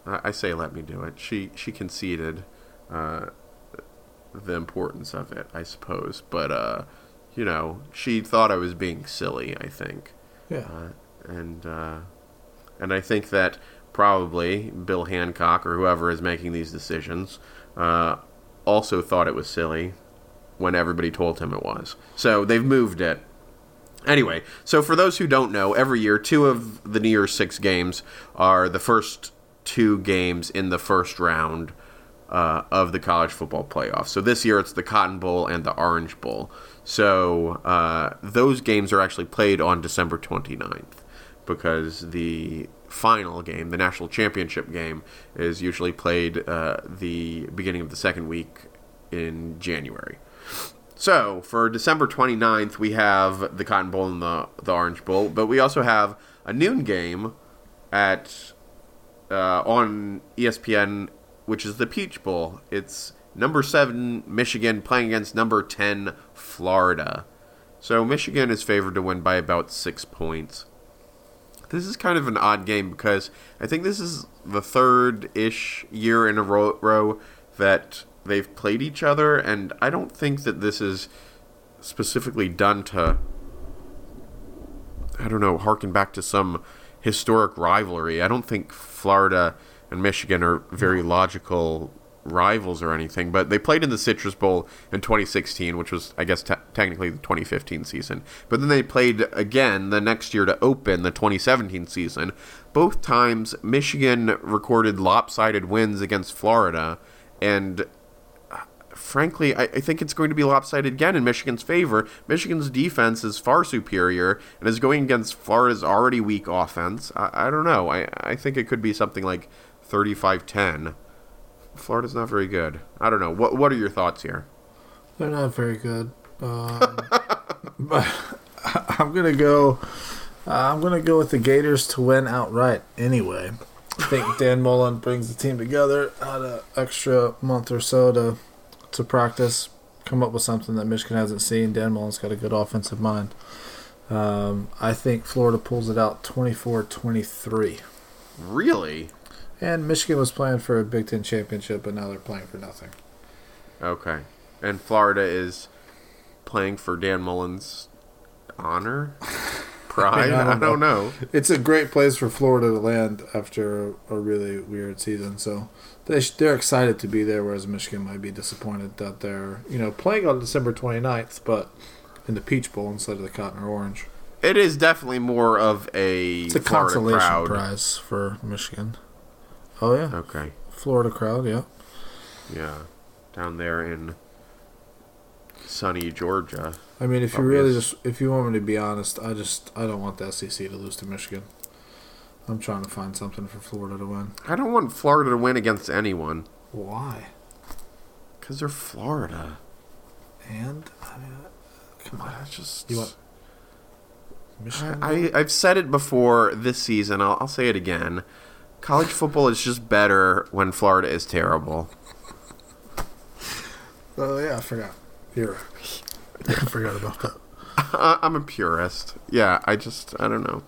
I 0.06 0.20
I 0.24 0.32
say 0.32 0.53
let 0.53 0.74
me 0.74 0.82
do 0.82 1.03
it. 1.03 1.20
She 1.20 1.51
she 1.56 1.74
conceded 1.74 2.46
uh, 2.89 3.27
the 4.34 4.54
importance 4.54 5.14
of 5.14 5.32
it, 5.32 5.48
I 5.54 5.64
suppose. 5.64 6.24
But 6.30 6.52
uh, 6.52 6.84
you 7.36 7.46
know, 7.46 7.82
she 7.94 8.22
thought 8.22 8.52
I 8.52 8.56
was 8.56 8.74
being 8.74 9.06
silly. 9.06 9.56
I 9.60 9.68
think, 9.68 10.14
yeah. 10.50 10.60
uh, 10.60 10.90
and 11.28 11.66
uh, 11.66 12.00
and 12.80 12.94
I 12.94 13.02
think 13.02 13.30
that 13.30 13.58
probably 13.94 14.72
Bill 14.72 15.06
Hancock 15.06 15.66
or 15.66 15.76
whoever 15.76 16.10
is 16.10 16.22
making 16.22 16.52
these 16.52 16.72
decisions 16.72 17.40
uh, 17.76 18.18
also 18.66 19.02
thought 19.02 19.28
it 19.28 19.36
was 19.36 19.50
silly 19.50 19.94
when 20.58 20.76
everybody 20.76 21.12
told 21.12 21.40
him 21.40 21.54
it 21.54 21.64
was. 21.64 21.96
So 22.16 22.46
they've 22.46 22.64
moved 22.64 23.02
it. 23.02 23.20
Anyway, 24.08 24.42
so 24.64 24.82
for 24.82 24.96
those 24.96 25.18
who 25.18 25.28
don't 25.28 25.52
know, 25.52 25.74
every 25.74 26.00
year 26.00 26.18
two 26.18 26.46
of 26.46 26.92
the 26.92 27.00
New 27.00 27.10
Year's 27.10 27.34
Six 27.34 27.60
games 27.60 28.02
are 28.36 28.68
the 28.68 28.80
first 28.80 29.32
two 29.64 30.00
games 30.00 30.50
in 30.50 30.70
the 30.70 30.80
first 30.80 31.20
round 31.20 31.72
uh, 32.32 32.64
of 32.72 32.92
the 32.92 33.00
college 33.00 33.32
football 33.32 33.64
playoff. 33.64 34.08
So 34.08 34.22
this 34.22 34.46
year 34.46 34.60
it's 34.60 34.74
the 34.74 34.84
Cotton 34.84 35.20
Bowl 35.20 35.48
and 35.48 35.64
the 35.64 35.74
Orange 35.74 36.20
Bowl. 36.22 36.52
So 36.84 37.62
uh, 37.66 38.16
those 38.24 38.62
games 38.62 38.94
are 38.94 39.02
actually 39.02 39.26
played 39.26 39.62
on 39.62 39.82
December 39.82 40.18
29th 40.18 41.04
because 41.46 42.12
the 42.12 42.70
final 42.88 43.42
game, 43.42 43.70
the 43.70 43.78
national 43.78 44.10
championship 44.10 44.72
game, 44.72 45.04
is 45.36 45.62
usually 45.62 45.92
played 45.92 46.48
uh, 46.48 46.78
the 46.86 47.48
beginning 47.54 47.82
of 47.82 47.90
the 47.90 47.96
second 47.96 48.28
week 48.28 48.66
in 49.12 49.60
January. 49.60 50.18
So 50.96 51.42
for 51.42 51.70
December 51.70 52.08
29th, 52.08 52.78
we 52.78 52.92
have 52.92 53.58
the 53.58 53.66
Cotton 53.66 53.92
Bowl 53.92 54.08
and 54.08 54.22
the, 54.22 54.48
the 54.62 54.72
Orange 54.72 55.04
Bowl, 55.04 55.30
but 55.30 55.48
we 55.48 55.60
also 55.60 55.82
have 55.82 56.16
a 56.46 56.54
noon 56.54 56.84
game 56.84 57.34
at 57.92 58.54
uh, 59.32 59.64
on 59.66 60.22
ESPN, 60.38 61.10
which 61.51 61.65
is 61.65 61.75
the 61.75 61.86
Peach 61.86 62.24
Bowl. 62.24 62.62
It's 62.72 63.12
number 63.36 63.62
seven 63.62 64.24
Michigan 64.25 64.81
playing 64.81 65.08
against 65.08 65.36
number 65.36 65.62
ten 65.62 66.13
Florida. 66.34 67.25
So 67.81 68.05
Michigan 68.05 68.50
is 68.50 68.63
favored 68.63 68.96
to 68.96 69.01
win 69.01 69.20
by 69.20 69.36
about 69.36 69.70
six 69.70 70.05
points. 70.05 70.63
This 71.67 71.86
is 71.86 71.98
kind 71.98 72.17
of 72.17 72.29
an 72.29 72.38
odd 72.38 72.65
game 72.65 72.89
because 72.89 73.31
I 73.60 73.67
think 73.67 73.84
this 73.84 74.00
is 74.00 74.27
the 74.46 74.62
third 74.62 75.29
ish 75.36 75.86
year 75.91 76.25
in 76.25 76.38
a 76.38 76.41
row, 76.41 77.20
that 77.58 78.05
they've 78.24 78.55
played 78.55 78.81
each 78.81 79.03
other, 79.03 79.38
and 79.38 79.74
I 79.81 79.89
don't 79.89 80.10
think 80.10 80.43
that 80.43 80.62
this 80.62 80.79
is 80.79 81.10
specifically 81.81 82.48
done 82.48 82.81
to, 82.86 83.17
I 85.20 85.27
don't 85.27 85.41
know, 85.41 85.58
harken 85.58 85.91
back 85.91 86.13
to 86.13 86.22
some 86.22 86.63
historic 87.01 87.58
rivalry. 87.58 88.22
I 88.22 88.29
don't 88.29 88.46
think 88.46 88.72
Florida 88.72 89.55
and 89.91 90.01
Michigan 90.01 90.41
are 90.41 90.60
very 90.71 91.03
logical 91.03 91.93
rivals 92.24 92.81
or 92.81 92.93
anything, 92.93 93.31
but 93.31 93.50
they 93.50 93.60
played 93.60 93.83
in 93.83 93.89
the 93.89 93.98
Citrus 93.98 94.36
Bowl 94.36 94.67
in 94.91 95.01
2016, 95.01 95.77
which 95.77 95.91
was, 95.91 96.13
I 96.17 96.24
guess, 96.24 96.43
te- 96.43 96.55
technically 96.74 97.10
the 97.10 97.17
2015 97.17 97.83
season. 97.83 98.24
But 98.50 98.60
then 98.60 98.69
they 98.69 98.83
played 98.83 99.25
again 99.31 99.89
the 99.89 100.01
next 100.01 100.33
year 100.33 100.45
to 100.45 100.60
open 100.63 101.03
the 101.03 101.12
2017 101.12 101.88
season. 101.88 102.31
Both 102.74 103.01
times, 103.01 103.55
Michigan 103.63 104.38
recorded 104.41 105.00
lopsided 105.00 105.65
wins 105.65 106.01
against 106.01 106.33
Florida, 106.33 107.00
and 107.41 107.86
uh, 108.51 108.60
frankly, 108.89 109.55
I, 109.55 109.63
I 109.63 109.79
think 109.79 110.01
it's 110.01 110.13
going 110.13 110.29
to 110.29 110.36
be 110.36 110.43
lopsided 110.43 110.93
again 110.93 111.15
in 111.15 111.24
Michigan's 111.24 111.63
favor. 111.63 112.07
Michigan's 112.27 112.69
defense 112.69 113.24
is 113.24 113.39
far 113.39 113.63
superior 113.63 114.39
and 114.60 114.69
is 114.69 114.79
going 114.79 115.03
against 115.03 115.33
Florida's 115.33 115.83
already 115.83 116.21
weak 116.21 116.48
offense. 116.48 117.12
I, 117.15 117.48
I 117.48 117.50
don't 117.50 117.65
know. 117.65 117.89
I, 117.89 118.07
I 118.17 118.36
think 118.36 118.57
it 118.57 118.67
could 118.67 118.81
be 118.81 118.93
something 118.93 119.24
like 119.24 119.50
35 119.91 120.45
10. 120.45 120.95
Florida's 121.75 122.15
not 122.15 122.29
very 122.29 122.48
good. 122.48 122.79
I 123.01 123.10
don't 123.10 123.19
know. 123.19 123.29
What 123.29 123.57
What 123.57 123.74
are 123.74 123.75
your 123.75 123.89
thoughts 123.89 124.24
here? 124.24 124.45
They're 125.17 125.29
not 125.29 125.53
very 125.53 125.75
good. 125.75 126.12
Um, 126.41 126.98
but 127.79 128.07
I'm 129.00 129.13
gonna 129.13 129.33
go. 129.33 129.79
Uh, 130.48 130.74
I'm 130.74 130.79
gonna 130.79 131.01
go 131.01 131.17
with 131.17 131.31
the 131.31 131.38
Gators 131.38 131.88
to 131.89 132.01
win 132.01 132.25
outright. 132.25 132.83
Anyway, 132.98 133.51
I 134.00 134.03
think 134.05 134.38
Dan 134.39 134.62
Mullen 134.62 135.00
brings 135.00 135.27
the 135.27 135.39
team 135.39 135.57
together. 135.57 136.13
Had 136.21 136.41
an 136.41 136.60
extra 136.77 137.36
month 137.41 137.69
or 137.69 137.81
so 137.81 138.13
to 138.13 138.38
to 138.93 139.03
practice, 139.03 139.67
come 140.05 140.24
up 140.24 140.31
with 140.31 140.43
something 140.43 140.75
that 140.75 140.86
Michigan 140.86 141.17
hasn't 141.17 141.41
seen. 141.41 141.74
Dan 141.74 141.91
Mullen's 141.91 142.17
got 142.17 142.31
a 142.31 142.38
good 142.38 142.53
offensive 142.53 143.01
mind. 143.01 143.36
Um, 144.10 144.69
I 144.79 144.93
think 144.93 145.25
Florida 145.25 145.57
pulls 145.57 145.89
it 145.89 145.98
out 145.98 146.21
24-23. 146.24 147.79
Really? 148.38 149.10
And 149.62 149.88
Michigan 149.88 150.18
was 150.18 150.32
playing 150.32 150.60
for 150.60 150.80
a 150.80 150.84
Big 150.84 151.08
Ten 151.08 151.22
championship, 151.24 151.84
but 151.84 151.94
now 151.94 152.08
they're 152.10 152.18
playing 152.20 152.48
for 152.48 152.58
nothing. 152.58 152.89
Okay. 153.82 154.20
And 154.62 154.82
Florida 154.82 155.22
is 155.22 155.68
playing 156.46 156.77
for 156.77 156.98
Dan 156.98 157.22
Mullen's 157.22 157.88
honor? 158.58 159.15
Pride? 159.89 160.32
I 160.32 160.41
I 160.41 160.44
don't 160.51 160.60
don't, 160.62 160.80
know. 160.80 161.12
It's 161.34 161.50
a 161.50 161.58
great 161.58 161.91
place 161.91 162.15
for 162.15 162.30
Florida 162.30 162.68
to 162.68 162.80
land 162.80 163.24
after 163.34 163.89
a 164.10 164.18
really 164.18 164.58
weird 164.60 165.01
season. 165.01 165.38
So 165.38 165.68
they 166.06 166.22
sh- 166.22 166.32
they're 166.32 166.56
excited 166.56 166.98
to 167.00 167.08
be 167.10 167.24
there, 167.25 167.44
whereas 167.44 167.68
Michigan 167.68 168.01
might 168.06 168.22
be 168.22 168.32
disappointed 168.32 168.96
that 168.98 169.20
they're 169.20 169.62
you 169.70 169.77
know 169.77 169.91
playing 169.91 170.25
on 170.25 170.39
December 170.39 170.72
29th, 170.72 171.41
but 171.44 171.72
in 172.25 172.36
the 172.36 172.41
Peach 172.41 172.72
Bowl 172.72 172.89
instead 172.89 173.18
of 173.18 173.22
the 173.22 173.30
Cotton 173.30 173.62
or 173.62 173.68
Orange. 173.68 174.06
It 174.41 174.56
is 174.56 174.77
definitely 174.77 175.20
more 175.20 175.60
of 175.60 175.89
a 175.94 176.44
It's 176.44 176.56
a 176.56 176.62
Florida 176.62 176.94
consolation 176.94 177.20
crowd. 177.20 177.48
prize 177.48 177.98
for 177.98 178.38
Michigan. 178.41 178.96
Oh 179.82 179.96
yeah, 179.96 180.12
Okay. 180.14 180.52
Florida 180.70 181.10
crowd. 181.10 181.46
Yeah, 181.46 181.64
Yeah. 182.54 182.80
Down 183.34 183.58
there 183.58 183.82
in 183.84 184.16
sunny 185.66 186.12
Georgia. 186.12 186.74
I 187.00 187.08
mean, 187.08 187.24
if 187.24 187.34
you 187.36 187.42
really 187.44 187.74
just 187.74 187.96
if 188.04 188.20
you 188.22 188.32
want 188.32 188.52
me 188.52 188.60
to 188.60 188.66
be 188.66 188.78
honest, 188.78 189.20
I 189.20 189.34
just 189.34 189.72
I 189.76 189.88
don't 189.88 190.02
want 190.02 190.18
the 190.18 190.32
SEC 190.32 190.70
to 190.70 190.76
lose 190.76 190.96
to 190.98 191.06
Michigan. 191.06 191.44
I'm 192.48 192.60
trying 192.60 192.84
to 192.84 192.90
find 192.90 193.16
something 193.16 193.48
for 193.48 193.60
Florida 193.60 193.98
to 193.98 194.06
win. 194.06 194.32
I 194.48 194.56
don't 194.56 194.72
want 194.74 194.92
Florida 194.92 195.30
to 195.30 195.38
win 195.38 195.56
against 195.56 195.90
anyone 195.90 196.46
Why? 196.72 197.28
because 198.40 198.60
they're 198.60 198.68
Florida. 198.70 199.58
And 200.50 200.90
I 201.02 201.18
mean, 201.20 201.38
come 202.04 202.22
on, 202.22 202.30
I 202.30 202.44
just 202.50 202.90
You 202.90 202.98
want- 202.98 203.16
Michigan. 204.62 205.00
I, 205.02 205.32
I've 205.34 205.52
said 205.52 205.78
it 205.78 205.90
before 205.90 206.54
this 206.54 206.78
season. 206.80 207.22
I'll, 207.22 207.38
I'll 207.40 207.48
say 207.48 207.68
it 207.70 207.76
again. 207.76 208.24
College 208.82 209.08
football 209.10 209.48
is 209.48 209.64
just 209.64 209.88
better 209.88 210.48
when 210.52 210.72
Florida 210.72 211.08
is 211.08 211.26
terrible. 211.26 211.90
Oh 214.18 214.38
yeah, 214.40 214.58
I 214.58 214.62
forgot. 214.62 214.92
You're 215.36 215.54
right. 215.54 216.02
I 216.48 216.66
forgot 216.66 216.96
about 216.96 217.20
that. 217.22 217.40
I'm 218.22 218.36
a 218.36 218.42
purist. 218.42 219.16
Yeah, 219.30 219.60
I 219.66 219.76
just 219.76 220.16
I 220.20 220.28
don't 220.28 220.44
know. 220.44 220.64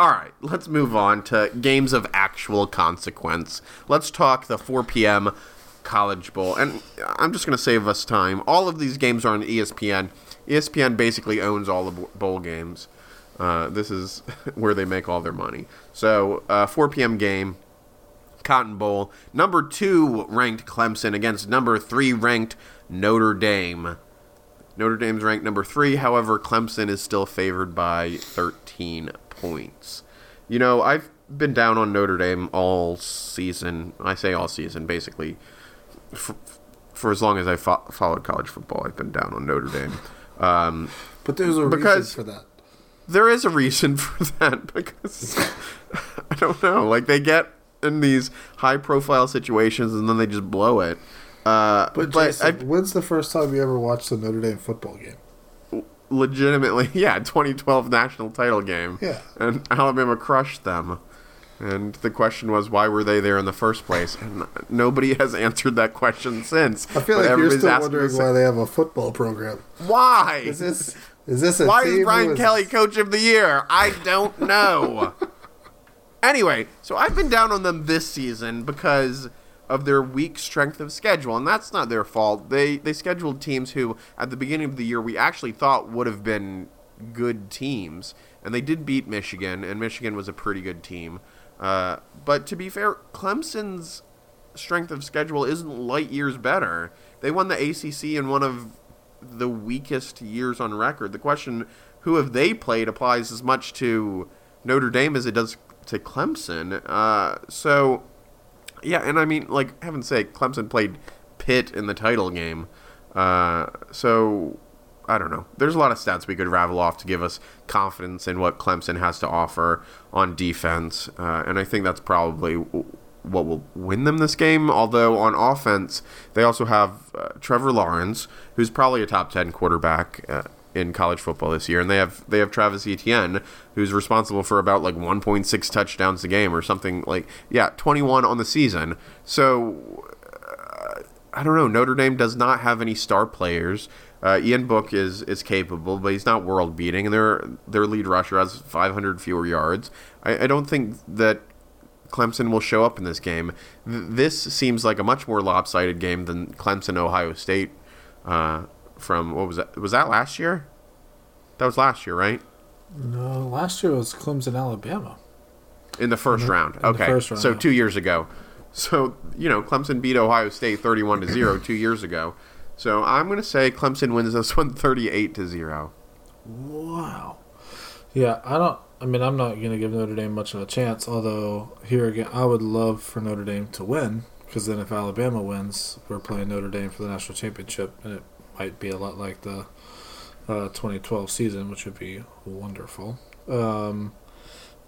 All 0.00 0.10
right, 0.10 0.32
let's 0.40 0.68
move 0.68 0.94
on 0.94 1.22
to 1.24 1.50
games 1.60 1.92
of 1.92 2.06
actual 2.12 2.66
consequence. 2.66 3.62
Let's 3.88 4.12
talk 4.12 4.46
the 4.46 4.58
4 4.58 4.84
p.m. 4.84 5.34
College 5.82 6.32
Bowl, 6.32 6.54
and 6.54 6.82
I'm 7.16 7.32
just 7.32 7.46
going 7.46 7.56
to 7.56 7.62
save 7.62 7.88
us 7.88 8.04
time. 8.04 8.42
All 8.46 8.68
of 8.68 8.78
these 8.78 8.96
games 8.96 9.24
are 9.24 9.34
on 9.34 9.42
ESPN. 9.42 10.10
ESPN 10.46 10.96
basically 10.96 11.40
owns 11.40 11.68
all 11.68 11.90
the 11.90 12.06
bowl 12.16 12.38
games. 12.38 12.86
Uh, 13.38 13.68
this 13.68 13.90
is 13.90 14.20
where 14.54 14.74
they 14.74 14.84
make 14.84 15.08
all 15.08 15.20
their 15.20 15.32
money. 15.32 15.66
So, 15.92 16.42
uh, 16.48 16.66
4 16.66 16.88
p.m. 16.88 17.18
game, 17.18 17.56
Cotton 18.44 18.76
Bowl. 18.78 19.12
Number 19.32 19.62
two 19.62 20.24
ranked 20.28 20.66
Clemson 20.66 21.14
against 21.14 21.48
number 21.48 21.78
three 21.78 22.12
ranked 22.12 22.56
Notre 22.88 23.34
Dame. 23.34 23.96
Notre 24.76 24.96
Dame's 24.96 25.22
ranked 25.22 25.44
number 25.44 25.64
three. 25.64 25.96
However, 25.96 26.38
Clemson 26.38 26.88
is 26.88 27.00
still 27.02 27.26
favored 27.26 27.74
by 27.74 28.16
13 28.16 29.10
points. 29.28 30.02
You 30.48 30.58
know, 30.58 30.82
I've 30.82 31.10
been 31.36 31.52
down 31.52 31.76
on 31.78 31.92
Notre 31.92 32.16
Dame 32.16 32.48
all 32.52 32.96
season. 32.96 33.92
I 34.00 34.14
say 34.14 34.32
all 34.32 34.48
season, 34.48 34.86
basically. 34.86 35.36
For, 36.14 36.34
for 36.94 37.10
as 37.10 37.20
long 37.20 37.38
as 37.38 37.46
I 37.46 37.56
fo- 37.56 37.84
followed 37.90 38.24
college 38.24 38.48
football, 38.48 38.82
I've 38.86 38.96
been 38.96 39.12
down 39.12 39.32
on 39.34 39.46
Notre 39.46 39.66
Dame. 39.66 39.92
Um, 40.40 40.90
But 41.24 41.36
there's 41.36 41.58
a 41.58 41.66
Because- 41.66 42.16
reason 42.16 42.24
for 42.24 42.30
that. 42.32 42.44
There 43.08 43.28
is 43.28 43.44
a 43.44 43.50
reason 43.50 43.96
for 43.98 44.24
that 44.38 44.72
because 44.72 45.36
I 46.30 46.34
don't 46.36 46.62
know. 46.62 46.86
Like 46.86 47.06
they 47.06 47.20
get 47.20 47.48
in 47.82 48.00
these 48.00 48.30
high 48.58 48.76
profile 48.76 49.26
situations 49.28 49.94
and 49.94 50.08
then 50.08 50.18
they 50.18 50.26
just 50.26 50.50
blow 50.50 50.80
it. 50.80 50.98
Uh, 51.46 51.90
But, 51.94 52.12
but 52.12 52.26
Jason, 52.26 52.46
I 52.46 52.64
when's 52.64 52.92
the 52.92 53.02
first 53.02 53.32
time 53.32 53.54
you 53.54 53.62
ever 53.62 53.78
watched 53.78 54.10
a 54.12 54.16
Notre 54.16 54.40
Dame 54.40 54.58
football 54.58 54.96
game? 54.96 55.16
legitimately, 56.10 56.90
yeah, 56.94 57.18
2012 57.18 57.90
national 57.90 58.30
title 58.30 58.62
game. 58.62 58.98
Yeah. 59.00 59.20
And 59.36 59.66
Alabama 59.70 60.16
crushed 60.16 60.64
them. 60.64 61.00
And 61.60 61.94
the 61.96 62.10
question 62.10 62.52
was, 62.52 62.70
why 62.70 62.86
were 62.86 63.02
they 63.02 63.18
there 63.18 63.36
in 63.36 63.44
the 63.44 63.52
first 63.52 63.84
place? 63.84 64.16
And 64.20 64.46
nobody 64.68 65.14
has 65.14 65.34
answered 65.34 65.74
that 65.74 65.92
question 65.92 66.44
since. 66.44 66.86
I 66.96 67.00
feel 67.02 67.18
like 67.18 67.28
you're 67.36 67.50
still 67.58 67.80
wondering 67.80 68.16
why 68.16 68.30
they 68.32 68.42
have 68.42 68.56
a 68.56 68.66
football 68.66 69.10
program. 69.10 69.62
Why? 69.84 70.42
Is 70.44 70.60
this 70.60 70.96
is 71.28 71.40
this 71.40 71.60
a 71.60 71.66
Why 71.66 71.84
team 71.84 71.98
is 72.00 72.04
Brian 72.04 72.30
is- 72.32 72.38
Kelly 72.38 72.64
coach 72.64 72.96
of 72.96 73.10
the 73.12 73.20
year? 73.20 73.64
I 73.70 73.90
don't 74.02 74.40
know. 74.40 75.14
anyway, 76.22 76.66
so 76.82 76.96
I've 76.96 77.14
been 77.14 77.28
down 77.28 77.52
on 77.52 77.62
them 77.62 77.86
this 77.86 78.10
season 78.10 78.64
because 78.64 79.28
of 79.68 79.84
their 79.84 80.02
weak 80.02 80.38
strength 80.38 80.80
of 80.80 80.90
schedule, 80.90 81.36
and 81.36 81.46
that's 81.46 81.72
not 81.72 81.88
their 81.88 82.04
fault. 82.04 82.48
They 82.50 82.78
they 82.78 82.92
scheduled 82.92 83.40
teams 83.40 83.72
who 83.72 83.96
at 84.16 84.30
the 84.30 84.36
beginning 84.36 84.64
of 84.64 84.76
the 84.76 84.84
year 84.84 85.00
we 85.00 85.16
actually 85.16 85.52
thought 85.52 85.88
would 85.90 86.06
have 86.06 86.24
been 86.24 86.68
good 87.12 87.50
teams, 87.50 88.14
and 88.42 88.54
they 88.54 88.60
did 88.62 88.84
beat 88.86 89.06
Michigan, 89.06 89.62
and 89.64 89.78
Michigan 89.78 90.16
was 90.16 90.26
a 90.28 90.32
pretty 90.32 90.62
good 90.62 90.82
team. 90.82 91.20
Uh, 91.60 91.98
but 92.24 92.46
to 92.46 92.56
be 92.56 92.68
fair, 92.68 92.94
Clemson's 93.12 94.02
strength 94.54 94.90
of 94.90 95.04
schedule 95.04 95.44
isn't 95.44 95.68
light 95.68 96.10
years 96.10 96.36
better. 96.38 96.90
They 97.20 97.30
won 97.30 97.48
the 97.48 97.54
ACC 97.70 98.16
in 98.16 98.28
one 98.28 98.42
of 98.42 98.78
the 99.20 99.48
weakest 99.48 100.20
years 100.20 100.60
on 100.60 100.74
record. 100.74 101.12
The 101.12 101.18
question, 101.18 101.66
who 102.00 102.16
have 102.16 102.32
they 102.32 102.54
played, 102.54 102.88
applies 102.88 103.32
as 103.32 103.42
much 103.42 103.72
to 103.74 104.28
Notre 104.64 104.90
Dame 104.90 105.16
as 105.16 105.26
it 105.26 105.32
does 105.32 105.56
to 105.86 105.98
Clemson. 105.98 106.82
Uh, 106.86 107.36
so, 107.48 108.02
yeah, 108.82 109.00
and 109.02 109.18
I 109.18 109.24
mean, 109.24 109.46
like, 109.48 109.82
heaven's 109.82 110.06
sake, 110.06 110.34
Clemson 110.34 110.68
played 110.68 110.98
Pitt 111.38 111.70
in 111.70 111.86
the 111.86 111.94
title 111.94 112.30
game. 112.30 112.68
Uh, 113.14 113.66
so, 113.90 114.58
I 115.06 115.16
don't 115.16 115.30
know. 115.30 115.46
There's 115.56 115.74
a 115.74 115.78
lot 115.78 115.90
of 115.90 115.98
stats 115.98 116.26
we 116.26 116.36
could 116.36 116.48
ravel 116.48 116.78
off 116.78 116.98
to 116.98 117.06
give 117.06 117.22
us 117.22 117.40
confidence 117.66 118.28
in 118.28 118.38
what 118.38 118.58
Clemson 118.58 118.98
has 118.98 119.18
to 119.20 119.28
offer 119.28 119.82
on 120.12 120.36
defense, 120.36 121.08
uh, 121.18 121.44
and 121.46 121.58
I 121.58 121.64
think 121.64 121.84
that's 121.84 122.00
probably 122.00 122.56
what 123.22 123.46
will 123.46 123.64
win 123.74 124.04
them 124.04 124.18
this 124.18 124.34
game. 124.34 124.70
Although 124.70 125.18
on 125.18 125.34
offense, 125.34 126.02
they 126.34 126.42
also 126.42 126.64
have 126.64 127.10
uh, 127.14 127.28
Trevor 127.40 127.72
Lawrence, 127.72 128.28
who's 128.56 128.70
probably 128.70 129.02
a 129.02 129.06
top 129.06 129.30
ten 129.32 129.52
quarterback. 129.52 130.24
Uh, 130.28 130.42
in 130.74 130.92
college 130.92 131.18
football 131.18 131.50
this 131.50 131.68
year, 131.68 131.80
and 131.80 131.90
they 131.90 131.96
have 131.96 132.22
they 132.28 132.38
have 132.38 132.50
Travis 132.50 132.86
Etienne, 132.86 133.40
who's 133.74 133.92
responsible 133.92 134.42
for 134.42 134.58
about 134.58 134.82
like 134.82 134.94
1.6 134.94 135.70
touchdowns 135.72 136.22
a 136.22 136.28
game 136.28 136.54
or 136.54 136.62
something 136.62 137.02
like 137.06 137.26
yeah, 137.50 137.70
21 137.78 138.24
on 138.24 138.36
the 138.36 138.44
season. 138.44 138.96
So 139.24 140.06
I 141.32 141.42
don't 141.42 141.54
know. 141.54 141.68
Notre 141.68 141.94
Dame 141.94 142.16
does 142.16 142.36
not 142.36 142.60
have 142.60 142.80
any 142.80 142.94
star 142.94 143.26
players. 143.26 143.88
Uh, 144.22 144.40
Ian 144.42 144.66
Book 144.66 144.92
is 144.92 145.22
is 145.22 145.42
capable, 145.42 145.98
but 145.98 146.12
he's 146.12 146.26
not 146.26 146.44
world 146.44 146.74
beating, 146.74 147.06
and 147.06 147.12
their 147.12 147.48
their 147.68 147.86
lead 147.86 148.06
rusher 148.06 148.38
has 148.38 148.58
500 148.58 149.20
fewer 149.20 149.46
yards. 149.46 149.90
I, 150.24 150.44
I 150.44 150.46
don't 150.48 150.64
think 150.64 150.96
that 151.06 151.40
Clemson 152.10 152.50
will 152.50 152.60
show 152.60 152.84
up 152.84 152.98
in 152.98 153.04
this 153.04 153.20
game. 153.20 153.52
Th- 153.88 154.04
this 154.08 154.40
seems 154.52 154.84
like 154.84 154.98
a 154.98 155.04
much 155.04 155.28
more 155.28 155.40
lopsided 155.40 155.98
game 155.98 156.24
than 156.24 156.48
Clemson 156.54 156.96
Ohio 156.96 157.32
State. 157.34 157.70
Uh, 158.24 158.64
from 158.98 159.34
what 159.34 159.46
was 159.48 159.56
that? 159.56 159.76
Was 159.76 159.92
that 159.92 160.08
last 160.08 160.38
year? 160.38 160.66
That 161.58 161.66
was 161.66 161.76
last 161.76 162.06
year, 162.06 162.14
right? 162.16 162.40
No, 162.96 163.46
last 163.46 163.82
year 163.82 163.92
was 163.94 164.14
Clemson, 164.14 164.56
Alabama. 164.56 165.18
In 165.98 166.10
the 166.10 166.16
first 166.16 166.46
round. 166.46 166.76
in 166.76 166.82
the 166.82 166.88
Okay. 166.88 167.06
first 167.06 167.30
round, 167.30 167.42
so 167.42 167.50
yeah. 167.50 167.58
two 167.58 167.72
years 167.72 167.96
ago. 167.96 168.26
So, 168.70 169.16
you 169.36 169.48
know, 169.48 169.62
Clemson 169.62 170.00
beat 170.00 170.16
Ohio 170.16 170.48
State 170.50 170.80
31 170.80 171.22
to 171.22 171.26
0 171.26 171.58
two 171.58 171.72
years 171.74 172.02
ago. 172.02 172.34
So 172.76 173.02
I'm 173.02 173.26
going 173.26 173.38
to 173.38 173.42
say 173.42 173.70
Clemson 173.70 174.14
wins 174.14 174.32
this 174.34 174.56
one 174.56 174.70
38 174.72 175.34
to 175.34 175.46
0. 175.48 175.92
Wow. 176.46 177.38
Yeah, 178.14 178.40
I 178.44 178.58
don't. 178.58 178.78
I 179.00 179.06
mean, 179.06 179.22
I'm 179.22 179.36
not 179.36 179.54
going 179.54 179.70
to 179.70 179.78
give 179.78 179.92
Notre 179.92 180.14
Dame 180.14 180.32
much 180.32 180.54
of 180.54 180.60
a 180.60 180.66
chance. 180.66 181.06
Although 181.08 181.78
here 181.84 182.08
again, 182.08 182.28
I 182.32 182.44
would 182.44 182.62
love 182.62 183.02
for 183.02 183.20
Notre 183.20 183.44
Dame 183.44 183.68
to 183.68 183.84
win 183.84 184.24
because 184.48 184.66
then 184.66 184.78
if 184.78 184.90
Alabama 184.90 185.42
wins, 185.42 185.98
we're 186.08 186.18
playing 186.18 186.48
Notre 186.48 186.68
Dame 186.68 186.90
for 186.90 187.02
the 187.02 187.08
national 187.08 187.36
championship, 187.36 187.92
and 188.02 188.14
it 188.14 188.22
might 188.58 188.80
be 188.80 188.88
a 188.88 188.96
lot 188.96 189.18
like 189.18 189.42
the 189.42 189.66
uh, 190.48 190.68
2012 190.68 191.30
season, 191.30 191.70
which 191.70 191.84
would 191.84 191.98
be 191.98 192.24
wonderful. 192.46 193.18
Um, 193.46 194.14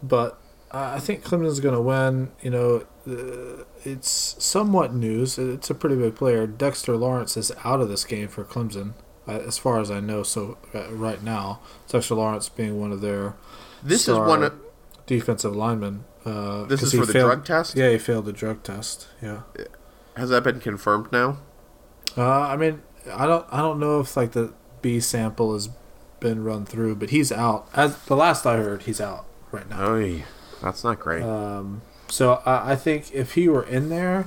but 0.03 0.41
I 0.73 0.99
think 0.99 1.23
Clemson's 1.23 1.61
going 1.61 1.75
to 1.75 1.81
win. 1.81 2.33
You 2.43 2.51
know, 2.51 2.87
uh, 3.07 3.65
it's 3.85 4.37
somewhat 4.43 4.95
news. 4.95 5.39
It's 5.39 5.69
a 5.69 5.75
pretty 5.75 5.97
big 5.97 6.17
player. 6.17 6.47
Dexter 6.47 6.97
Lawrence 6.97 7.37
is 7.37 7.53
out 7.63 7.81
of 7.81 7.89
this 7.89 8.05
game 8.05 8.29
for 8.29 8.45
Clemson, 8.45 8.95
uh, 9.29 9.33
as 9.33 9.59
far 9.59 9.79
as 9.79 9.91
I 9.91 10.01
know. 10.01 10.23
So 10.23 10.59
uh, 10.75 10.91
right 10.93 11.23
now, 11.23 11.61
Dexter 11.89 12.15
Lawrence 12.15 12.49
being 12.49 12.81
one 12.81 12.93
of 12.93 13.03
their 13.03 13.35
This 13.83 14.09
is 14.09 14.17
one 14.17 14.43
of, 14.43 14.55
defensive 15.07 15.55
lineman. 15.57 16.05
Uh, 16.25 16.65
This 16.65 16.83
is 16.83 16.93
for 16.93 17.07
the 17.07 17.13
failed- 17.13 17.27
drug 17.31 17.45
test? 17.45 17.77
Yeah, 17.77 17.91
he 17.91 17.99
failed 17.99 18.27
the 18.27 18.33
drug 18.33 18.63
test. 18.63 19.09
Yeah. 19.23 19.41
has 20.17 20.31
that 20.31 20.45
been 20.45 20.61
confirmed 20.61 21.11
now? 21.13 21.39
Uh, 22.17 22.29
I 22.29 22.57
mean, 22.57 22.83
I 23.13 23.27
don't, 23.27 23.47
I 23.51 23.59
don't 23.59 23.79
know 23.81 24.01
if 24.01 24.17
like 24.17 24.33
the 24.33 24.53
B 24.83 25.01
sample 25.01 25.53
has 25.55 25.69
been 26.19 26.45
run 26.45 26.67
through, 26.67 26.97
but 26.97 27.11
he's 27.11 27.33
out. 27.33 27.69
As 27.75 27.97
the 28.05 28.17
last 28.17 28.45
I 28.47 28.57
heard, 28.59 28.83
he's 28.83 29.01
out 29.01 29.25
right 29.53 29.69
now. 29.71 29.83
Oh, 29.95 30.23
that's 30.61 30.85
not 30.85 31.01
great. 31.01 31.23
Um, 31.23 31.83
so 32.09 32.43
I, 32.45 32.73
I 32.73 32.77
think 32.77 33.13
if 33.15 33.35
he 33.35 33.49
were 33.49 33.63
in 33.63 33.89
there, 33.89 34.27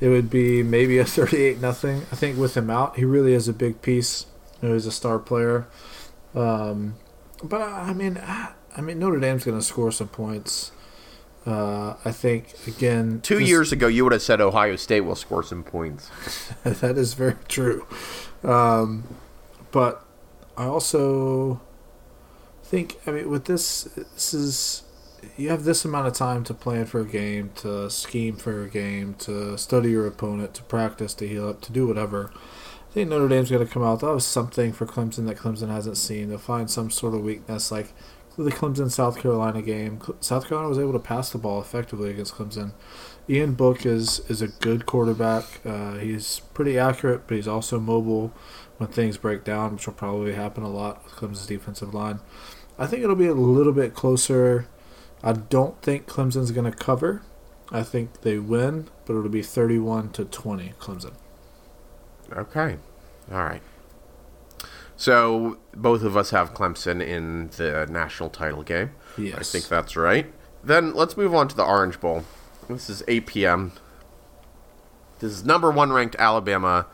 it 0.00 0.08
would 0.08 0.30
be 0.30 0.62
maybe 0.64 0.98
a 0.98 1.04
thirty-eight 1.16 1.60
nothing. 1.60 1.98
I 2.10 2.16
think 2.16 2.36
with 2.38 2.56
him 2.56 2.70
out, 2.70 2.96
he 2.96 3.04
really 3.04 3.34
is 3.34 3.46
a 3.46 3.52
big 3.52 3.82
piece. 3.82 4.26
You 4.60 4.68
know, 4.68 4.74
he's 4.74 4.86
a 4.86 4.92
star 4.92 5.18
player. 5.20 5.68
Um, 6.34 6.96
but 7.44 7.60
I, 7.60 7.90
I 7.90 7.92
mean, 7.92 8.18
I, 8.18 8.52
I 8.76 8.80
mean 8.80 8.98
Notre 8.98 9.20
Dame's 9.20 9.44
going 9.44 9.58
to 9.58 9.64
score 9.64 9.92
some 9.92 10.08
points. 10.08 10.72
Uh, 11.46 11.94
I 12.04 12.12
think 12.12 12.54
again. 12.66 13.20
Two 13.22 13.38
this- 13.38 13.48
years 13.48 13.72
ago, 13.72 13.86
you 13.86 14.04
would 14.04 14.12
have 14.12 14.22
said 14.22 14.40
Ohio 14.40 14.76
State 14.76 15.00
will 15.02 15.14
score 15.16 15.42
some 15.42 15.62
points. 15.64 16.10
that 16.64 16.98
is 16.98 17.14
very 17.14 17.36
true. 17.48 17.86
Um, 18.44 19.04
but 19.70 20.04
I 20.56 20.64
also 20.64 21.60
think, 22.62 22.98
I 23.06 23.10
mean, 23.10 23.30
with 23.30 23.46
this, 23.46 23.84
this 24.14 24.34
is 24.34 24.82
you 25.36 25.48
have 25.48 25.64
this 25.64 25.84
amount 25.84 26.06
of 26.06 26.14
time 26.14 26.44
to 26.44 26.54
plan 26.54 26.86
for 26.86 27.00
a 27.00 27.06
game, 27.06 27.50
to 27.56 27.90
scheme 27.90 28.36
for 28.36 28.62
a 28.64 28.68
game, 28.68 29.14
to 29.20 29.56
study 29.58 29.90
your 29.90 30.06
opponent, 30.06 30.54
to 30.54 30.62
practice, 30.64 31.14
to 31.14 31.28
heal 31.28 31.48
up, 31.48 31.60
to 31.62 31.72
do 31.72 31.86
whatever. 31.86 32.30
I 32.90 32.92
think 32.92 33.10
Notre 33.10 33.28
Dame's 33.28 33.50
going 33.50 33.64
to 33.66 33.72
come 33.72 33.82
out. 33.82 34.00
That 34.00 34.12
was 34.12 34.26
something 34.26 34.72
for 34.72 34.84
Clemson 34.86 35.26
that 35.26 35.36
Clemson 35.36 35.68
hasn't 35.68 35.96
seen. 35.96 36.28
They'll 36.28 36.38
find 36.38 36.70
some 36.70 36.90
sort 36.90 37.14
of 37.14 37.22
weakness, 37.22 37.70
like 37.70 37.92
the 38.36 38.50
Clemson 38.50 38.90
South 38.90 39.18
Carolina 39.18 39.62
game. 39.62 40.00
South 40.20 40.48
Carolina 40.48 40.68
was 40.68 40.78
able 40.78 40.92
to 40.92 40.98
pass 40.98 41.30
the 41.30 41.38
ball 41.38 41.60
effectively 41.60 42.10
against 42.10 42.34
Clemson. 42.34 42.72
Ian 43.28 43.54
Book 43.54 43.84
is 43.84 44.20
is 44.28 44.42
a 44.42 44.48
good 44.48 44.86
quarterback. 44.86 45.44
Uh, 45.64 45.94
he's 45.94 46.40
pretty 46.54 46.78
accurate, 46.78 47.26
but 47.26 47.36
he's 47.36 47.48
also 47.48 47.78
mobile 47.78 48.32
when 48.78 48.88
things 48.88 49.16
break 49.16 49.44
down, 49.44 49.74
which 49.74 49.86
will 49.86 49.94
probably 49.94 50.32
happen 50.32 50.62
a 50.62 50.68
lot 50.70 51.04
with 51.04 51.12
Clemson's 51.14 51.46
defensive 51.46 51.92
line. 51.92 52.20
I 52.78 52.86
think 52.86 53.02
it'll 53.02 53.14
be 53.14 53.26
a 53.26 53.34
little 53.34 53.74
bit 53.74 53.94
closer. 53.94 54.66
I 55.22 55.32
don't 55.32 55.80
think 55.82 56.06
Clemson's 56.06 56.50
going 56.50 56.70
to 56.70 56.76
cover. 56.76 57.22
I 57.70 57.82
think 57.82 58.22
they 58.22 58.38
win, 58.38 58.88
but 59.04 59.14
it'll 59.14 59.28
be 59.28 59.42
31 59.42 60.10
to 60.12 60.24
20 60.24 60.72
Clemson. 60.80 61.12
Okay. 62.32 62.78
All 63.30 63.44
right. 63.44 63.62
So 65.00 65.56
both 65.74 66.02
of 66.02 66.14
us 66.14 66.28
have 66.28 66.52
Clemson 66.52 67.02
in 67.02 67.48
the 67.56 67.86
national 67.88 68.28
title 68.28 68.62
game. 68.62 68.90
Yes. 69.16 69.34
I 69.38 69.42
think 69.42 69.66
that's 69.66 69.96
right. 69.96 70.30
Then 70.62 70.92
let's 70.92 71.16
move 71.16 71.34
on 71.34 71.48
to 71.48 71.56
the 71.56 71.64
Orange 71.64 71.98
Bowl. 71.98 72.24
This 72.68 72.90
is 72.90 73.02
8 73.08 73.24
p.m. 73.24 73.72
This 75.20 75.32
is 75.32 75.42
number 75.42 75.70
one 75.70 75.90
ranked 75.90 76.16
Alabama, 76.18 76.86